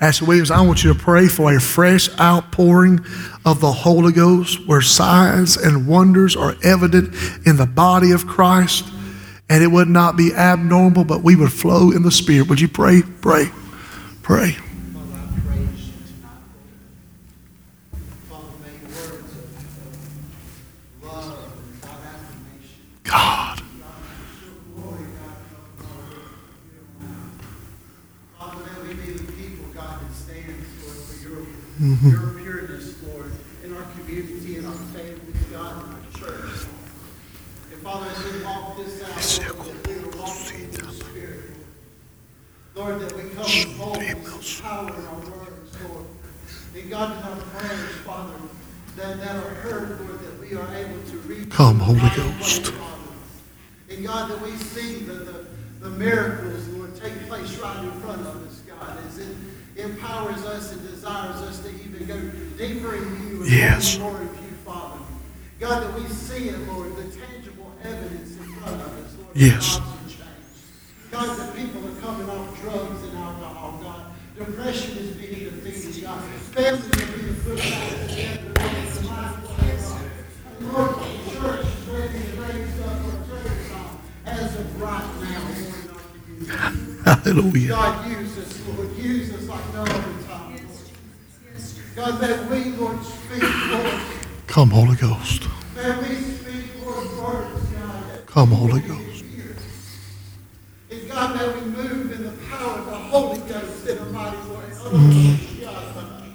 Ashley 0.00 0.26
Williams, 0.26 0.50
I 0.50 0.60
want 0.60 0.82
you 0.82 0.92
to 0.92 0.98
pray 0.98 1.28
for 1.28 1.54
a 1.54 1.60
fresh 1.60 2.08
outpouring 2.18 2.98
of 3.44 3.60
the 3.60 3.70
Holy 3.70 4.12
Ghost 4.12 4.66
where 4.66 4.80
signs 4.80 5.56
and 5.56 5.86
wonders 5.86 6.34
are 6.34 6.56
evident 6.64 7.14
in 7.46 7.56
the 7.56 7.66
body 7.66 8.10
of 8.10 8.26
Christ. 8.26 8.84
And 9.48 9.62
it 9.62 9.68
would 9.68 9.88
not 9.88 10.16
be 10.16 10.34
abnormal, 10.34 11.04
but 11.04 11.22
we 11.22 11.36
would 11.36 11.52
flow 11.52 11.92
in 11.92 12.02
the 12.02 12.10
Spirit. 12.10 12.48
Would 12.48 12.60
you 12.60 12.68
pray? 12.68 13.02
Pray. 13.20 13.50
Pray. 14.22 14.52
Father, 14.52 15.14
I 15.14 15.40
praise 15.46 15.86
you 15.86 15.92
tonight, 16.06 16.42
Lord. 16.54 16.68
Mm-hmm. 31.80 32.10
your 32.10 32.30
pureness, 32.42 33.00
Lord, 33.04 33.30
in 33.62 33.72
our 33.76 33.84
community, 33.92 34.56
in 34.56 34.66
our 34.66 34.72
families, 34.72 35.44
God, 35.52 35.84
in 35.84 35.92
our 35.94 36.10
church. 36.18 36.66
And 37.70 37.80
Father, 37.82 38.10
as 38.10 38.32
we 38.32 38.42
walk 38.42 38.76
this 38.78 39.40
out, 39.40 39.56
Lord, 39.56 39.68
that 39.68 39.86
we 39.86 40.18
walking 40.18 40.64
in 40.64 40.72
your 40.72 40.90
spirit. 40.90 41.50
Lord, 42.74 43.00
that 43.00 43.12
we 43.12 43.30
come 43.30 43.44
with 43.44 43.78
boldness 43.78 44.60
power 44.60 44.88
in 44.88 45.06
our 45.06 45.20
words, 45.20 45.76
Lord. 45.88 46.06
And 46.74 46.90
God, 46.90 47.16
in 47.16 47.22
our 47.22 47.36
prayers, 47.36 47.94
Father, 48.04 48.34
that, 48.96 49.20
that 49.20 49.36
are 49.36 49.54
heard, 49.62 50.00
Lord, 50.00 50.18
that 50.18 50.40
we 50.40 50.56
are 50.56 50.74
able 50.74 51.00
to 51.10 51.16
reach. 51.28 51.50
Come, 51.50 51.78
Holy 51.78 52.00
Ghost. 52.16 52.72
way, 52.72 52.78
And 53.90 54.04
God, 54.04 54.30
that 54.32 54.42
we 54.42 54.50
see 54.56 54.96
the, 55.04 55.14
the, 55.14 55.46
the 55.78 55.90
miracles, 55.90 56.66
Lord, 56.70 56.96
take 56.96 57.14
place 57.28 57.56
right 57.58 57.84
in 57.84 57.92
front 58.00 58.22
of 58.22 58.48
us, 58.48 58.62
God, 58.62 58.98
as 59.06 59.18
it 59.18 59.28
empowers 59.78 60.44
us 60.44 60.72
and 60.72 60.82
desires 60.88 61.36
us 61.42 61.60
to 61.60 61.68
even 61.70 62.06
go 62.06 62.18
deeper 62.56 62.94
in 62.96 63.28
you 63.28 63.42
and 63.42 63.50
Yes. 63.50 63.98
more 63.98 64.16
of 64.16 64.22
you, 64.22 64.52
Father. 64.64 64.98
God, 65.60 65.82
that 65.82 66.00
we 66.00 66.06
see 66.08 66.48
it, 66.48 66.58
Lord, 66.68 66.96
the 66.96 67.04
tangible 67.04 67.72
evidence 67.82 68.36
in 68.36 68.44
front 68.54 68.80
of 68.80 69.04
us, 69.04 69.14
Lord. 69.22 69.36
Yes. 69.36 69.78
lives 69.78 69.78
are 69.78 70.08
changed. 70.08 70.22
God, 71.10 71.38
that 71.38 71.56
people 71.56 71.80
are 71.88 72.00
coming 72.00 72.28
off 72.30 72.60
drugs 72.60 73.02
and 73.02 73.18
alcohol, 73.18 73.80
God. 73.82 74.04
Depression 74.36 74.98
is 74.98 75.16
being 75.16 75.50
defeated, 75.50 76.02
God. 76.04 76.22
Families 76.22 76.86
are 76.86 77.16
being 77.16 77.34
put 77.36 77.56
back 77.58 78.08
together, 78.08 78.52
Lord, 78.54 78.88
the 78.94 79.08
God. 79.08 79.34
Lord, 80.60 80.94
the 81.00 81.30
church 81.30 81.66
is 81.66 81.88
ready 81.88 82.18
to 82.18 82.40
raise 82.42 82.80
up 82.80 82.98
church 83.28 83.68
song 83.70 84.00
as 84.26 84.56
of 84.56 84.82
right 84.82 85.08
now, 85.22 85.42
Lord. 85.48 87.04
Hallelujah. 87.04 87.68
God, 87.68 88.10
use 88.10 88.38
us, 88.38 88.66
Lord. 88.68 88.96
Use 88.96 89.32
us 89.34 89.48
like 89.48 89.74
no 89.74 89.82
other 89.82 89.92
time, 90.26 90.52
Lord. 90.56 90.68
God, 91.98 92.20
that 92.20 92.48
we, 92.48 92.64
Lord, 92.76 93.02
speak, 93.02 93.42
Lord. 93.42 94.00
Come, 94.46 94.70
Holy 94.70 94.94
Ghost. 94.94 95.48
That 95.74 96.00
we 96.00 96.14
speak, 96.14 96.86
Lord, 96.86 97.08
words, 97.18 97.60
God. 97.72 98.24
Come, 98.24 98.50
Holy 98.52 98.80
Ghost. 98.82 99.24
hear. 99.24 99.56
And 100.92 101.08
God, 101.10 101.36
that 101.36 101.56
we 101.56 101.62
move 101.62 102.12
in 102.12 102.22
the 102.22 102.30
power 102.46 102.78
of 102.78 102.86
the 102.86 102.94
Holy 102.94 103.40
Ghost 103.40 103.88
in 103.88 103.98
a 103.98 104.04
mighty 104.12 104.36
mm. 104.36 104.48
way. 104.48 106.34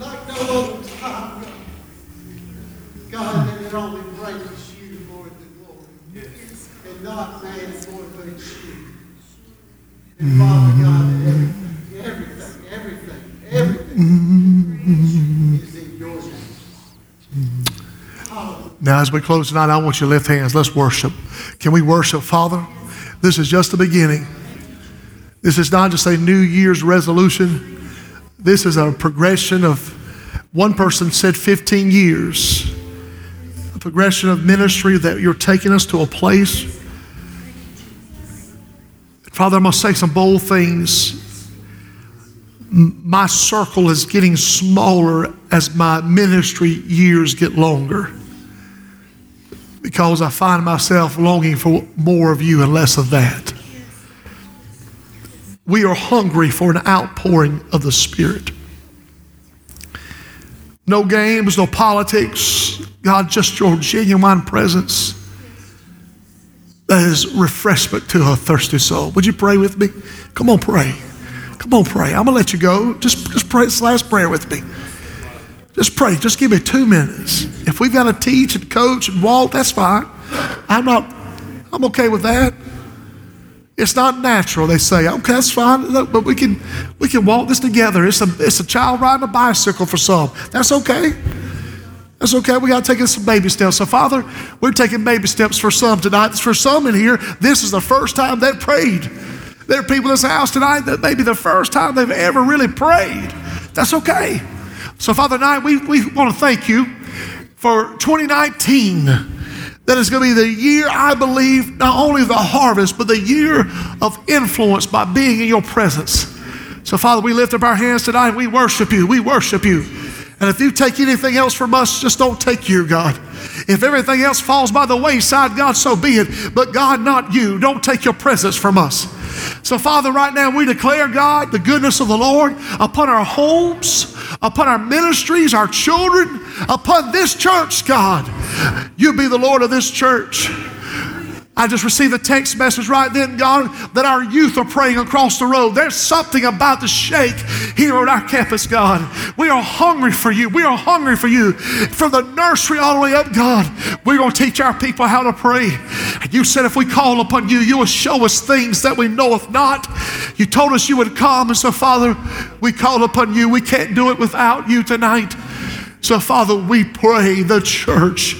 Like 0.00 0.26
no 0.26 0.34
other 0.34 0.88
time, 0.98 1.42
God. 1.42 1.52
God, 3.12 3.48
that 3.48 3.62
it 3.62 3.72
only 3.72 4.02
brings 4.16 4.74
you, 4.74 4.98
Lord, 5.12 5.30
the 5.38 5.46
glory. 5.62 6.28
And 6.88 7.04
not 7.04 7.40
man, 7.40 7.72
Lord, 7.92 8.16
but 8.16 8.26
it's 8.26 8.64
you. 8.64 8.74
And 10.18 10.32
mm. 10.32 10.38
Father 10.38 10.82
God, 10.82 11.04
that 11.06 11.28
everything, 11.28 11.76
everything, 12.02 12.64
everything, 12.72 13.34
everything 13.50 13.84
is 15.62 15.74
in 15.76 15.98
your 15.98 16.20
hands. 16.20 16.60
Hallelujah. 18.28 18.73
Now, 18.84 19.00
as 19.00 19.10
we 19.10 19.22
close 19.22 19.48
tonight, 19.48 19.70
I 19.70 19.78
want 19.78 19.98
you 19.98 20.06
to 20.06 20.10
lift 20.10 20.26
hands. 20.26 20.54
Let's 20.54 20.76
worship. 20.76 21.10
Can 21.58 21.72
we 21.72 21.80
worship, 21.80 22.20
Father? 22.20 22.66
This 23.22 23.38
is 23.38 23.48
just 23.48 23.70
the 23.70 23.78
beginning. 23.78 24.26
This 25.40 25.56
is 25.56 25.72
not 25.72 25.90
just 25.90 26.04
a 26.04 26.18
New 26.18 26.36
Year's 26.36 26.82
resolution. 26.82 27.88
This 28.38 28.66
is 28.66 28.76
a 28.76 28.92
progression 28.92 29.64
of, 29.64 29.88
one 30.52 30.74
person 30.74 31.10
said 31.10 31.34
15 31.34 31.90
years, 31.90 32.74
a 33.74 33.78
progression 33.78 34.28
of 34.28 34.44
ministry 34.44 34.98
that 34.98 35.18
you're 35.18 35.32
taking 35.32 35.72
us 35.72 35.86
to 35.86 36.02
a 36.02 36.06
place. 36.06 36.64
Father, 39.32 39.56
I'm 39.56 39.62
going 39.62 39.72
to 39.72 39.78
say 39.78 39.94
some 39.94 40.12
bold 40.12 40.42
things. 40.42 41.50
My 42.68 43.28
circle 43.28 43.88
is 43.88 44.04
getting 44.04 44.36
smaller 44.36 45.32
as 45.50 45.74
my 45.74 46.02
ministry 46.02 46.68
years 46.68 47.34
get 47.34 47.52
longer 47.52 48.12
because 49.84 50.22
I 50.22 50.30
find 50.30 50.64
myself 50.64 51.18
longing 51.18 51.56
for 51.56 51.86
more 51.94 52.32
of 52.32 52.40
you 52.40 52.62
and 52.62 52.72
less 52.72 52.96
of 52.96 53.10
that. 53.10 53.52
We 55.66 55.84
are 55.84 55.94
hungry 55.94 56.48
for 56.48 56.70
an 56.70 56.78
outpouring 56.86 57.62
of 57.70 57.82
the 57.82 57.92
Spirit. 57.92 58.50
No 60.86 61.04
games, 61.04 61.58
no 61.58 61.66
politics. 61.66 62.78
God, 63.02 63.28
just 63.28 63.60
your 63.60 63.76
genuine 63.76 64.40
presence 64.40 65.20
that 66.86 67.02
is 67.02 67.34
refreshment 67.34 68.08
to 68.10 68.22
a 68.22 68.36
thirsty 68.36 68.78
soul. 68.78 69.10
Would 69.10 69.26
you 69.26 69.34
pray 69.34 69.58
with 69.58 69.76
me? 69.76 69.88
Come 70.32 70.48
on, 70.48 70.60
pray. 70.60 70.94
Come 71.58 71.74
on, 71.74 71.84
pray. 71.84 72.14
I'm 72.14 72.24
gonna 72.24 72.32
let 72.32 72.54
you 72.54 72.58
go. 72.58 72.94
Just, 72.94 73.30
just 73.32 73.50
pray 73.50 73.66
this 73.66 73.82
last 73.82 74.08
prayer 74.08 74.30
with 74.30 74.50
me. 74.50 74.62
Just 75.74 75.96
pray. 75.96 76.16
Just 76.16 76.38
give 76.38 76.50
me 76.52 76.60
two 76.60 76.86
minutes. 76.86 77.44
If 77.66 77.80
we've 77.80 77.92
got 77.92 78.04
to 78.04 78.18
teach 78.18 78.54
and 78.54 78.70
coach 78.70 79.08
and 79.08 79.22
walk, 79.22 79.52
that's 79.52 79.72
fine. 79.72 80.06
I'm 80.68 80.84
not. 80.84 81.12
I'm 81.72 81.84
okay 81.86 82.08
with 82.08 82.22
that. 82.22 82.54
It's 83.76 83.96
not 83.96 84.20
natural. 84.20 84.68
They 84.68 84.78
say, 84.78 85.08
okay, 85.08 85.32
that's 85.32 85.50
fine, 85.50 85.88
look, 85.88 86.12
but 86.12 86.24
we 86.24 86.36
can 86.36 86.60
we 87.00 87.08
can 87.08 87.24
walk 87.24 87.48
this 87.48 87.58
together. 87.58 88.06
It's 88.06 88.20
a 88.20 88.28
it's 88.38 88.60
a 88.60 88.66
child 88.66 89.00
riding 89.00 89.24
a 89.24 89.26
bicycle 89.26 89.84
for 89.84 89.96
some. 89.96 90.30
That's 90.52 90.70
okay. 90.70 91.10
That's 92.20 92.34
okay. 92.36 92.56
We 92.56 92.68
got 92.68 92.84
to 92.84 92.94
take 92.94 93.04
some 93.08 93.24
baby 93.24 93.48
steps. 93.48 93.78
So, 93.78 93.86
Father, 93.86 94.24
we're 94.60 94.70
taking 94.70 95.02
baby 95.02 95.26
steps 95.26 95.58
for 95.58 95.72
some 95.72 96.00
tonight. 96.00 96.34
For 96.34 96.54
some 96.54 96.86
in 96.86 96.94
here, 96.94 97.16
this 97.40 97.64
is 97.64 97.72
the 97.72 97.80
first 97.80 98.14
time 98.14 98.38
they've 98.38 98.58
prayed. 98.58 99.02
There 99.66 99.80
are 99.80 99.82
people 99.82 100.04
in 100.04 100.10
this 100.10 100.22
house 100.22 100.52
tonight 100.52 100.80
that 100.80 101.00
may 101.00 101.14
be 101.14 101.24
the 101.24 101.34
first 101.34 101.72
time 101.72 101.96
they've 101.96 102.10
ever 102.10 102.42
really 102.42 102.68
prayed. 102.68 103.30
That's 103.74 103.92
okay. 103.92 104.40
So, 105.04 105.12
Father, 105.12 105.36
tonight 105.36 105.58
we, 105.58 105.76
we 105.76 106.10
want 106.12 106.32
to 106.32 106.40
thank 106.40 106.66
you 106.66 106.86
for 107.56 107.94
2019. 107.98 109.04
That 109.84 109.98
is 109.98 110.08
going 110.08 110.30
to 110.30 110.34
be 110.34 110.40
the 110.40 110.48
year, 110.48 110.88
I 110.88 111.14
believe, 111.14 111.76
not 111.76 112.02
only 112.02 112.24
the 112.24 112.32
harvest, 112.32 112.96
but 112.96 113.06
the 113.06 113.20
year 113.20 113.66
of 114.00 114.18
influence 114.30 114.86
by 114.86 115.04
being 115.04 115.40
in 115.40 115.46
your 115.46 115.60
presence. 115.60 116.26
So, 116.84 116.96
Father, 116.96 117.20
we 117.20 117.34
lift 117.34 117.52
up 117.52 117.62
our 117.62 117.74
hands 117.74 118.04
tonight. 118.04 118.28
And 118.28 118.36
we 118.38 118.46
worship 118.46 118.92
you. 118.92 119.06
We 119.06 119.20
worship 119.20 119.62
you. 119.66 119.84
And 120.40 120.48
if 120.48 120.58
you 120.58 120.72
take 120.72 120.98
anything 120.98 121.36
else 121.36 121.52
from 121.52 121.74
us, 121.74 122.00
just 122.00 122.18
don't 122.18 122.40
take 122.40 122.70
you, 122.70 122.86
God. 122.86 123.14
If 123.68 123.82
everything 123.82 124.22
else 124.22 124.40
falls 124.40 124.72
by 124.72 124.86
the 124.86 124.96
wayside, 124.96 125.54
God, 125.54 125.76
so 125.76 125.94
be 125.96 126.16
it. 126.16 126.54
But 126.54 126.72
God, 126.72 127.02
not 127.02 127.34
you. 127.34 127.58
Don't 127.58 127.84
take 127.84 128.06
your 128.06 128.14
presence 128.14 128.56
from 128.56 128.78
us. 128.78 129.02
So, 129.68 129.76
Father, 129.76 130.12
right 130.12 130.32
now 130.32 130.56
we 130.56 130.64
declare, 130.64 131.08
God, 131.08 131.52
the 131.52 131.58
goodness 131.58 132.00
of 132.00 132.08
the 132.08 132.16
Lord 132.16 132.56
upon 132.80 133.10
our 133.10 133.24
homes, 133.24 134.13
upon 134.42 134.68
our 134.68 134.78
ministries, 134.78 135.54
our 135.54 135.68
children, 135.68 136.40
upon 136.68 137.12
this 137.12 137.34
church, 137.34 137.86
God. 137.86 138.30
You 138.96 139.12
be 139.12 139.28
the 139.28 139.38
Lord 139.38 139.62
of 139.62 139.70
this 139.70 139.90
church. 139.90 140.48
I 141.56 141.68
just 141.68 141.84
received 141.84 142.12
a 142.12 142.18
text 142.18 142.58
message 142.58 142.88
right 142.88 143.12
then, 143.12 143.36
God, 143.36 143.70
that 143.94 144.04
our 144.04 144.24
youth 144.24 144.58
are 144.58 144.64
praying 144.64 144.98
across 144.98 145.38
the 145.38 145.46
road. 145.46 145.70
There's 145.70 145.94
something 145.94 146.44
about 146.44 146.80
to 146.80 146.88
shake 146.88 147.36
here 147.76 147.96
on 147.96 148.08
our 148.08 148.26
campus, 148.26 148.66
God. 148.66 149.00
We 149.36 149.48
are 149.50 149.62
hungry 149.62 150.10
for 150.10 150.32
you. 150.32 150.48
We 150.48 150.64
are 150.64 150.76
hungry 150.76 151.14
for 151.14 151.28
you. 151.28 151.52
From 151.52 152.10
the 152.10 152.22
nursery 152.22 152.80
all 152.80 152.94
the 152.94 153.00
way 153.00 153.14
up, 153.14 153.32
God, 153.32 153.70
we're 154.04 154.16
going 154.16 154.32
to 154.32 154.44
teach 154.44 154.60
our 154.60 154.74
people 154.74 155.06
how 155.06 155.22
to 155.22 155.32
pray. 155.32 155.78
You 156.32 156.42
said 156.42 156.64
if 156.64 156.74
we 156.74 156.86
call 156.86 157.20
upon 157.20 157.48
you, 157.48 157.58
you 157.58 157.78
will 157.78 157.86
show 157.86 158.24
us 158.24 158.40
things 158.40 158.82
that 158.82 158.96
we 158.96 159.06
knoweth 159.06 159.48
not. 159.50 159.86
You 160.36 160.46
told 160.46 160.72
us 160.72 160.88
you 160.88 160.96
would 160.96 161.14
come. 161.14 161.50
And 161.50 161.56
so, 161.56 161.70
Father, 161.70 162.16
we 162.60 162.72
call 162.72 163.04
upon 163.04 163.32
you. 163.32 163.48
We 163.48 163.60
can't 163.60 163.94
do 163.94 164.10
it 164.10 164.18
without 164.18 164.68
you 164.68 164.82
tonight. 164.82 165.34
So, 166.00 166.18
Father, 166.18 166.56
we 166.56 166.82
pray 166.82 167.42
the 167.42 167.60
church 167.60 168.34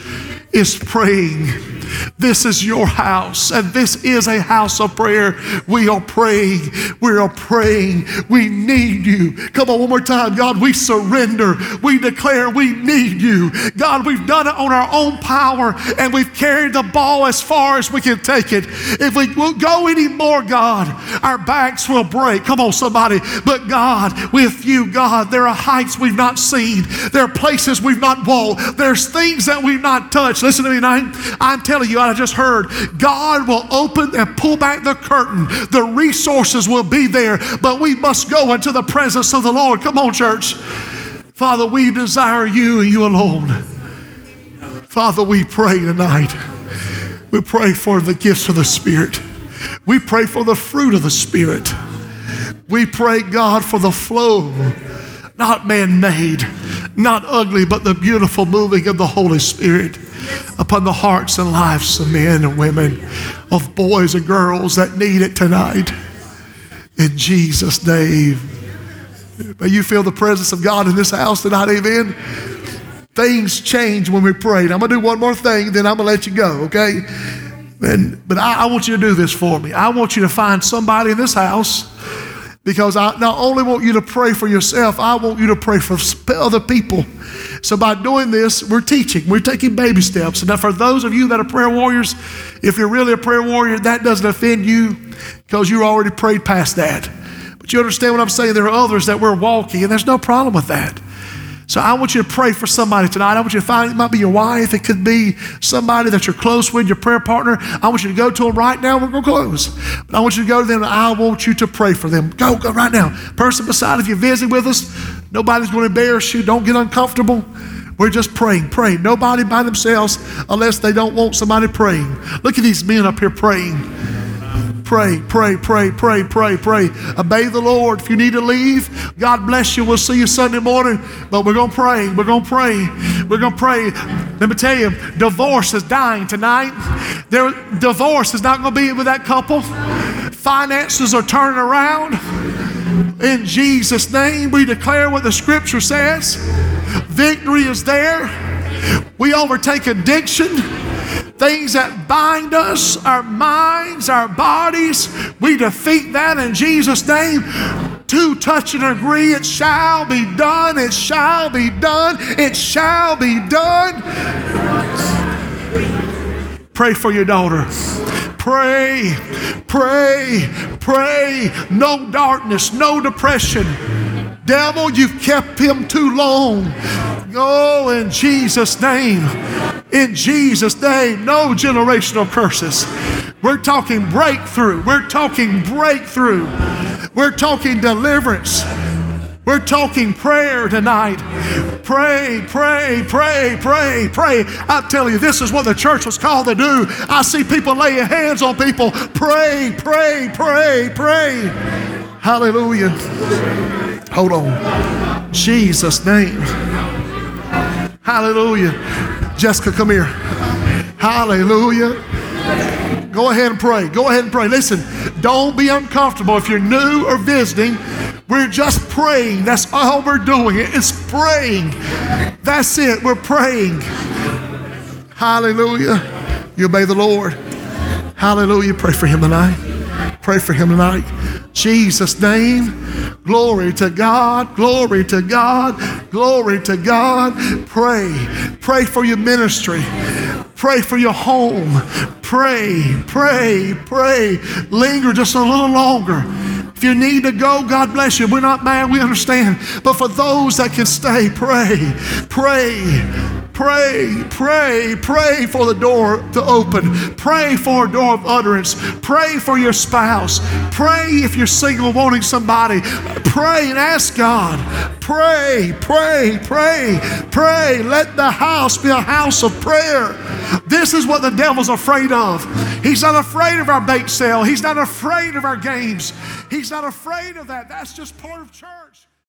is 0.52 0.76
praying. 0.76 1.73
This 2.18 2.44
is 2.44 2.64
your 2.64 2.86
house, 2.86 3.50
and 3.50 3.72
this 3.72 4.04
is 4.04 4.26
a 4.26 4.40
house 4.40 4.80
of 4.80 4.94
prayer. 4.96 5.36
We 5.66 5.88
are 5.88 6.00
praying. 6.00 6.72
We 7.00 7.16
are 7.16 7.28
praying. 7.28 8.06
We 8.28 8.48
need 8.48 9.06
you. 9.06 9.32
Come 9.50 9.70
on, 9.70 9.80
one 9.80 9.88
more 9.88 10.00
time. 10.00 10.34
God, 10.36 10.60
we 10.60 10.72
surrender. 10.72 11.54
We 11.82 11.98
declare 11.98 12.50
we 12.50 12.74
need 12.74 13.20
you. 13.20 13.50
God, 13.76 14.06
we've 14.06 14.26
done 14.26 14.46
it 14.46 14.54
on 14.54 14.72
our 14.72 14.88
own 14.92 15.18
power, 15.18 15.74
and 15.98 16.12
we've 16.12 16.32
carried 16.34 16.72
the 16.74 16.82
ball 16.82 17.26
as 17.26 17.42
far 17.42 17.78
as 17.78 17.90
we 17.90 18.00
can 18.00 18.18
take 18.20 18.52
it. 18.52 18.64
If 19.00 19.16
we 19.16 19.32
will 19.34 19.54
go 19.54 19.88
anymore, 19.88 20.42
God, 20.42 20.88
our 21.24 21.38
backs 21.38 21.88
will 21.88 22.04
break. 22.04 22.44
Come 22.44 22.60
on, 22.60 22.72
somebody. 22.72 23.20
But 23.44 23.68
God, 23.68 24.32
with 24.32 24.64
you, 24.64 24.90
God, 24.90 25.30
there 25.30 25.48
are 25.48 25.54
heights 25.54 25.98
we've 25.98 26.14
not 26.14 26.38
seen. 26.38 26.84
There 27.12 27.24
are 27.24 27.28
places 27.28 27.82
we've 27.82 28.00
not 28.00 28.26
walked. 28.26 28.76
There's 28.76 29.08
things 29.08 29.46
that 29.46 29.62
we've 29.62 29.80
not 29.80 30.12
touched. 30.12 30.42
Listen 30.42 30.64
to 30.64 30.70
me. 30.70 30.80
I'm 30.84 31.62
telling 31.62 31.73
you, 31.82 31.98
I 31.98 32.14
just 32.14 32.34
heard 32.34 32.66
God 32.98 33.48
will 33.48 33.66
open 33.72 34.14
and 34.14 34.36
pull 34.36 34.56
back 34.56 34.84
the 34.84 34.94
curtain. 34.94 35.46
The 35.70 35.82
resources 35.94 36.68
will 36.68 36.84
be 36.84 37.06
there, 37.06 37.38
but 37.60 37.80
we 37.80 37.94
must 37.94 38.30
go 38.30 38.52
into 38.52 38.70
the 38.70 38.82
presence 38.82 39.34
of 39.34 39.42
the 39.42 39.52
Lord. 39.52 39.80
Come 39.80 39.98
on, 39.98 40.12
church. 40.12 40.54
Father, 41.34 41.66
we 41.66 41.90
desire 41.90 42.46
you 42.46 42.80
and 42.80 42.90
you 42.90 43.04
alone. 43.04 43.48
Father, 44.88 45.24
we 45.24 45.44
pray 45.44 45.78
tonight. 45.78 46.32
We 47.32 47.40
pray 47.40 47.72
for 47.72 48.00
the 48.00 48.14
gifts 48.14 48.48
of 48.48 48.54
the 48.54 48.64
Spirit. 48.64 49.20
We 49.86 49.98
pray 49.98 50.26
for 50.26 50.44
the 50.44 50.54
fruit 50.54 50.94
of 50.94 51.02
the 51.02 51.10
Spirit. 51.10 51.68
We 52.68 52.86
pray, 52.86 53.22
God, 53.22 53.64
for 53.64 53.78
the 53.80 53.90
flow, 53.90 54.50
not 55.36 55.36
not 55.36 55.66
man 55.66 56.00
made, 56.00 56.46
not 56.96 57.24
ugly, 57.26 57.64
but 57.64 57.84
the 57.84 57.94
beautiful 57.94 58.46
moving 58.46 58.86
of 58.88 58.98
the 58.98 59.06
Holy 59.06 59.38
Spirit 59.38 59.98
upon 60.58 60.84
the 60.84 60.92
hearts 60.92 61.38
and 61.38 61.50
lives 61.50 62.00
of 62.00 62.10
men 62.10 62.44
and 62.44 62.56
women, 62.56 63.06
of 63.50 63.74
boys 63.74 64.14
and 64.14 64.26
girls 64.26 64.76
that 64.76 64.96
need 64.96 65.22
it 65.22 65.36
tonight. 65.36 65.90
In 66.96 67.16
Jesus' 67.16 67.86
name. 67.86 68.38
May 69.58 69.68
you 69.68 69.82
feel 69.82 70.02
the 70.02 70.12
presence 70.12 70.52
of 70.52 70.62
God 70.62 70.86
in 70.86 70.94
this 70.94 71.10
house 71.10 71.42
tonight, 71.42 71.68
amen. 71.68 72.14
Things 73.14 73.60
change 73.60 74.08
when 74.08 74.22
we 74.22 74.32
pray. 74.32 74.62
I'm 74.62 74.78
going 74.78 74.82
to 74.82 74.88
do 74.88 75.00
one 75.00 75.18
more 75.18 75.34
thing, 75.34 75.72
then 75.72 75.86
I'm 75.86 75.96
going 75.96 76.06
to 76.06 76.12
let 76.12 76.26
you 76.26 76.34
go, 76.34 76.62
okay? 76.64 77.00
And, 77.80 78.26
but 78.26 78.38
I, 78.38 78.62
I 78.62 78.66
want 78.66 78.86
you 78.86 78.96
to 78.96 79.00
do 79.00 79.14
this 79.14 79.32
for 79.32 79.58
me. 79.58 79.72
I 79.72 79.88
want 79.88 80.16
you 80.16 80.22
to 80.22 80.28
find 80.28 80.62
somebody 80.62 81.10
in 81.10 81.16
this 81.16 81.34
house 81.34 81.90
because 82.64 82.96
I 82.96 83.16
not 83.18 83.38
only 83.38 83.62
want 83.62 83.84
you 83.84 83.92
to 83.92 84.02
pray 84.02 84.32
for 84.32 84.48
yourself, 84.48 84.98
I 84.98 85.16
want 85.16 85.38
you 85.38 85.48
to 85.48 85.56
pray 85.56 85.78
for 85.78 85.98
other 86.34 86.60
people. 86.60 87.04
So 87.62 87.76
by 87.76 87.94
doing 87.94 88.30
this, 88.30 88.62
we're 88.62 88.80
teaching, 88.80 89.28
we're 89.28 89.40
taking 89.40 89.76
baby 89.76 90.00
steps. 90.00 90.40
And 90.40 90.48
now 90.48 90.56
for 90.56 90.72
those 90.72 91.04
of 91.04 91.12
you 91.12 91.28
that 91.28 91.40
are 91.40 91.44
prayer 91.44 91.68
warriors, 91.68 92.14
if 92.62 92.78
you're 92.78 92.88
really 92.88 93.12
a 93.12 93.18
prayer 93.18 93.42
warrior, 93.42 93.78
that 93.80 94.02
doesn't 94.02 94.26
offend 94.26 94.64
you 94.64 94.96
because 95.46 95.68
you 95.68 95.84
already 95.84 96.10
prayed 96.10 96.44
past 96.44 96.76
that. 96.76 97.08
But 97.58 97.72
you 97.72 97.78
understand 97.78 98.14
what 98.14 98.20
I'm 98.20 98.28
saying? 98.30 98.54
There 98.54 98.64
are 98.64 98.84
others 98.84 99.06
that 99.06 99.20
we're 99.20 99.36
walking, 99.36 99.82
and 99.82 99.90
there's 99.90 100.06
no 100.06 100.18
problem 100.18 100.54
with 100.54 100.68
that. 100.68 101.00
So 101.66 101.80
I 101.80 101.94
want 101.94 102.14
you 102.14 102.22
to 102.22 102.28
pray 102.28 102.52
for 102.52 102.66
somebody 102.66 103.08
tonight. 103.08 103.36
I 103.36 103.40
want 103.40 103.54
you 103.54 103.60
to 103.60 103.66
find 103.66 103.90
it 103.90 103.94
might 103.94 104.10
be 104.10 104.18
your 104.18 104.32
wife, 104.32 104.74
it 104.74 104.84
could 104.84 105.02
be 105.02 105.36
somebody 105.60 106.10
that 106.10 106.26
you're 106.26 106.34
close 106.34 106.72
with, 106.72 106.86
your 106.86 106.96
prayer 106.96 107.20
partner. 107.20 107.56
I 107.60 107.88
want 107.88 108.02
you 108.02 108.10
to 108.10 108.16
go 108.16 108.30
to 108.30 108.44
them 108.44 108.54
right 108.54 108.80
now. 108.80 108.98
We're 108.98 109.10
to 109.10 109.22
close. 109.22 109.68
But 110.06 110.14
I 110.14 110.20
want 110.20 110.36
you 110.36 110.42
to 110.42 110.48
go 110.48 110.60
to 110.60 110.66
them 110.66 110.82
and 110.82 110.92
I 110.92 111.12
want 111.12 111.46
you 111.46 111.54
to 111.54 111.66
pray 111.66 111.94
for 111.94 112.08
them. 112.08 112.30
Go, 112.30 112.56
go 112.56 112.72
right 112.72 112.92
now. 112.92 113.10
Person 113.36 113.66
beside, 113.66 114.00
if 114.00 114.08
you're 114.08 114.16
visiting 114.16 114.50
with 114.50 114.66
us, 114.66 114.94
nobody's 115.30 115.70
going 115.70 115.82
to 115.82 115.86
embarrass 115.86 116.34
you. 116.34 116.42
Don't 116.42 116.64
get 116.64 116.76
uncomfortable. 116.76 117.44
We're 117.98 118.10
just 118.10 118.34
praying, 118.34 118.70
praying. 118.70 119.02
Nobody 119.02 119.44
by 119.44 119.62
themselves 119.62 120.18
unless 120.48 120.78
they 120.78 120.92
don't 120.92 121.14
want 121.14 121.36
somebody 121.36 121.68
praying. 121.68 122.14
Look 122.42 122.58
at 122.58 122.64
these 122.64 122.84
men 122.84 123.06
up 123.06 123.20
here 123.20 123.30
praying. 123.30 123.78
Pray, 124.84 125.20
pray, 125.28 125.56
pray, 125.56 125.90
pray, 125.90 126.22
pray, 126.22 126.56
pray. 126.56 126.88
Obey 127.18 127.46
the 127.46 127.60
Lord. 127.60 128.02
If 128.02 128.10
you 128.10 128.16
need 128.16 128.34
to 128.34 128.40
leave, 128.40 129.14
God 129.18 129.46
bless 129.46 129.76
you. 129.76 129.84
We'll 129.84 129.96
see 129.96 130.18
you 130.18 130.26
Sunday 130.26 130.58
morning. 130.58 131.02
But 131.30 131.44
we're 131.44 131.54
going 131.54 131.70
to 131.70 131.74
pray. 131.74 132.08
We're 132.10 132.24
going 132.24 132.42
to 132.42 132.48
pray. 132.48 132.86
We're 133.28 133.38
going 133.38 133.52
to 133.52 133.58
pray. 133.58 133.90
Let 134.38 134.50
me 134.50 134.54
tell 134.54 134.76
you, 134.76 134.90
divorce 135.16 135.72
is 135.72 135.82
dying 135.82 136.26
tonight. 136.26 136.72
There, 137.30 137.50
divorce 137.78 138.34
is 138.34 138.42
not 138.42 138.60
going 138.60 138.74
to 138.74 138.80
be 138.80 138.92
with 138.92 139.06
that 139.06 139.24
couple. 139.24 139.62
Finances 140.32 141.14
are 141.14 141.22
turning 141.22 141.58
around. 141.58 142.14
In 143.22 143.46
Jesus' 143.46 144.12
name, 144.12 144.50
we 144.50 144.66
declare 144.66 145.08
what 145.08 145.22
the 145.22 145.32
scripture 145.32 145.80
says. 145.80 146.36
Victory 147.08 147.62
is 147.62 147.84
there. 147.84 148.30
We 149.16 149.32
overtake 149.32 149.86
addiction 149.86 150.56
things 151.38 151.72
that 151.74 152.08
bind 152.08 152.54
us, 152.54 152.96
our 153.04 153.22
minds, 153.22 154.08
our 154.08 154.28
bodies. 154.28 155.08
We 155.40 155.56
defeat 155.56 156.12
that 156.12 156.38
in 156.38 156.54
Jesus' 156.54 157.06
name. 157.06 157.42
Two 158.06 158.34
touch 158.36 158.74
and 158.74 158.84
agree, 158.84 159.32
it 159.32 159.44
shall 159.44 160.04
be 160.04 160.24
done, 160.36 160.78
it 160.78 160.92
shall 160.92 161.50
be 161.50 161.70
done, 161.70 162.16
it 162.20 162.54
shall 162.56 163.16
be 163.16 163.40
done. 163.48 164.02
Pray 166.74 166.92
for 166.92 167.12
your 167.12 167.24
daughter. 167.24 167.64
Pray, 168.38 169.14
pray, 169.68 170.48
pray. 170.80 171.50
No 171.70 172.10
darkness, 172.10 172.72
no 172.72 173.00
depression. 173.00 173.64
Devil, 174.44 174.90
you've 174.90 175.20
kept 175.22 175.58
him 175.58 175.88
too 175.88 176.14
long. 176.14 176.72
Oh, 177.34 177.88
in 177.88 178.10
Jesus' 178.10 178.80
name. 178.80 179.24
In 179.90 180.14
Jesus' 180.14 180.80
name, 180.80 181.24
no 181.24 181.54
generational 181.54 182.28
curses. 182.30 182.86
We're 183.42 183.58
talking 183.58 184.08
breakthrough. 184.10 184.82
We're 184.84 185.08
talking 185.08 185.62
breakthrough. 185.62 186.46
We're 187.14 187.30
talking 187.30 187.80
deliverance. 187.80 188.64
We're 189.46 189.64
talking 189.64 190.14
prayer 190.14 190.68
tonight. 190.68 191.18
Pray, 191.82 192.42
pray, 192.46 193.04
pray, 193.06 193.58
pray, 193.60 194.08
pray. 194.12 194.44
I 194.46 194.86
tell 194.90 195.10
you, 195.10 195.18
this 195.18 195.40
is 195.42 195.52
what 195.52 195.64
the 195.64 195.74
church 195.74 196.06
was 196.06 196.16
called 196.16 196.46
to 196.46 196.54
do. 196.54 196.86
I 197.08 197.22
see 197.22 197.44
people 197.44 197.76
laying 197.76 198.06
hands 198.06 198.40
on 198.40 198.56
people. 198.56 198.90
Pray, 198.90 199.74
pray, 199.76 200.30
pray, 200.34 200.90
pray. 200.94 201.50
Hallelujah. 202.20 203.83
Hold 204.14 204.32
on. 204.32 205.32
Jesus' 205.32 206.06
name. 206.06 206.40
Hallelujah. 208.02 208.70
Jessica, 209.36 209.72
come 209.72 209.90
here. 209.90 210.04
Hallelujah. 210.98 212.00
Go 213.10 213.30
ahead 213.30 213.50
and 213.50 213.58
pray. 213.58 213.88
Go 213.88 214.08
ahead 214.08 214.22
and 214.22 214.32
pray. 214.32 214.46
Listen, 214.46 214.80
don't 215.20 215.56
be 215.56 215.68
uncomfortable 215.68 216.36
if 216.36 216.48
you're 216.48 216.60
new 216.60 217.04
or 217.06 217.18
visiting. 217.18 217.76
We're 218.28 218.46
just 218.46 218.88
praying. 218.88 219.44
That's 219.44 219.72
all 219.72 220.00
we're 220.02 220.18
doing. 220.18 220.58
It's 220.58 220.92
praying. 221.10 221.70
That's 222.42 222.78
it. 222.78 223.02
We're 223.02 223.16
praying. 223.16 223.80
Hallelujah. 225.16 226.00
You 226.56 226.66
obey 226.66 226.84
the 226.84 226.94
Lord. 226.94 227.32
Hallelujah. 228.14 228.74
Pray 228.74 228.92
for 228.92 229.06
him 229.06 229.22
tonight. 229.22 229.63
Pray 230.22 230.38
for 230.38 230.52
him 230.52 230.70
tonight. 230.70 231.04
Jesus' 231.52 232.20
name. 232.20 233.16
Glory 233.24 233.72
to 233.74 233.90
God. 233.90 234.54
Glory 234.56 235.04
to 235.04 235.22
God. 235.22 236.10
Glory 236.10 236.62
to 236.62 236.76
God. 236.76 237.34
Pray. 237.66 238.12
Pray 238.60 238.84
for 238.84 239.04
your 239.04 239.16
ministry. 239.16 239.82
Pray 240.56 240.80
for 240.80 240.96
your 240.96 241.12
home. 241.12 241.82
Pray, 242.22 243.02
pray, 243.06 243.74
pray. 243.86 244.38
Linger 244.70 245.12
just 245.12 245.34
a 245.34 245.40
little 245.40 245.68
longer. 245.68 246.24
If 246.74 246.82
you 246.82 246.94
need 246.94 247.24
to 247.24 247.32
go, 247.32 247.62
God 247.68 247.92
bless 247.92 248.18
you. 248.18 248.26
We're 248.26 248.40
not 248.40 248.64
mad, 248.64 248.90
we 248.90 248.98
understand. 248.98 249.58
But 249.84 249.94
for 249.94 250.08
those 250.08 250.56
that 250.56 250.72
can 250.72 250.86
stay, 250.86 251.28
pray, 251.28 251.92
pray. 252.30 253.43
Pray, 253.54 254.24
pray, 254.30 254.96
pray 255.00 255.46
for 255.46 255.64
the 255.64 255.74
door 255.74 256.18
to 256.32 256.42
open. 256.42 257.14
Pray 257.14 257.54
for 257.54 257.86
a 257.86 257.90
door 257.90 258.14
of 258.14 258.26
utterance. 258.26 258.74
Pray 259.00 259.38
for 259.38 259.56
your 259.56 259.72
spouse. 259.72 260.40
Pray 260.72 261.22
if 261.22 261.36
you're 261.36 261.46
single 261.46 261.92
wanting 261.92 262.22
somebody. 262.22 262.80
Pray 262.82 263.70
and 263.70 263.78
ask 263.78 264.16
God. 264.16 264.58
Pray, 265.00 265.72
pray, 265.80 266.40
pray, 266.42 266.98
pray. 267.30 267.82
Let 267.84 268.16
the 268.16 268.28
house 268.28 268.76
be 268.76 268.88
a 268.88 269.00
house 269.00 269.44
of 269.44 269.52
prayer. 269.60 270.08
This 270.66 270.92
is 270.92 271.06
what 271.06 271.22
the 271.22 271.30
devil's 271.30 271.68
afraid 271.68 272.10
of. 272.10 272.44
He's 272.82 273.02
not 273.02 273.14
afraid 273.14 273.60
of 273.60 273.68
our 273.68 273.80
bait 273.80 274.10
sale. 274.10 274.42
He's 274.42 274.62
not 274.62 274.78
afraid 274.78 275.36
of 275.36 275.44
our 275.44 275.56
games. 275.56 276.12
He's 276.50 276.72
not 276.72 276.82
afraid 276.82 277.36
of 277.36 277.46
that. 277.46 277.68
That's 277.68 277.92
just 277.92 278.18
part 278.18 278.40
of 278.40 278.50
church. 278.50 279.06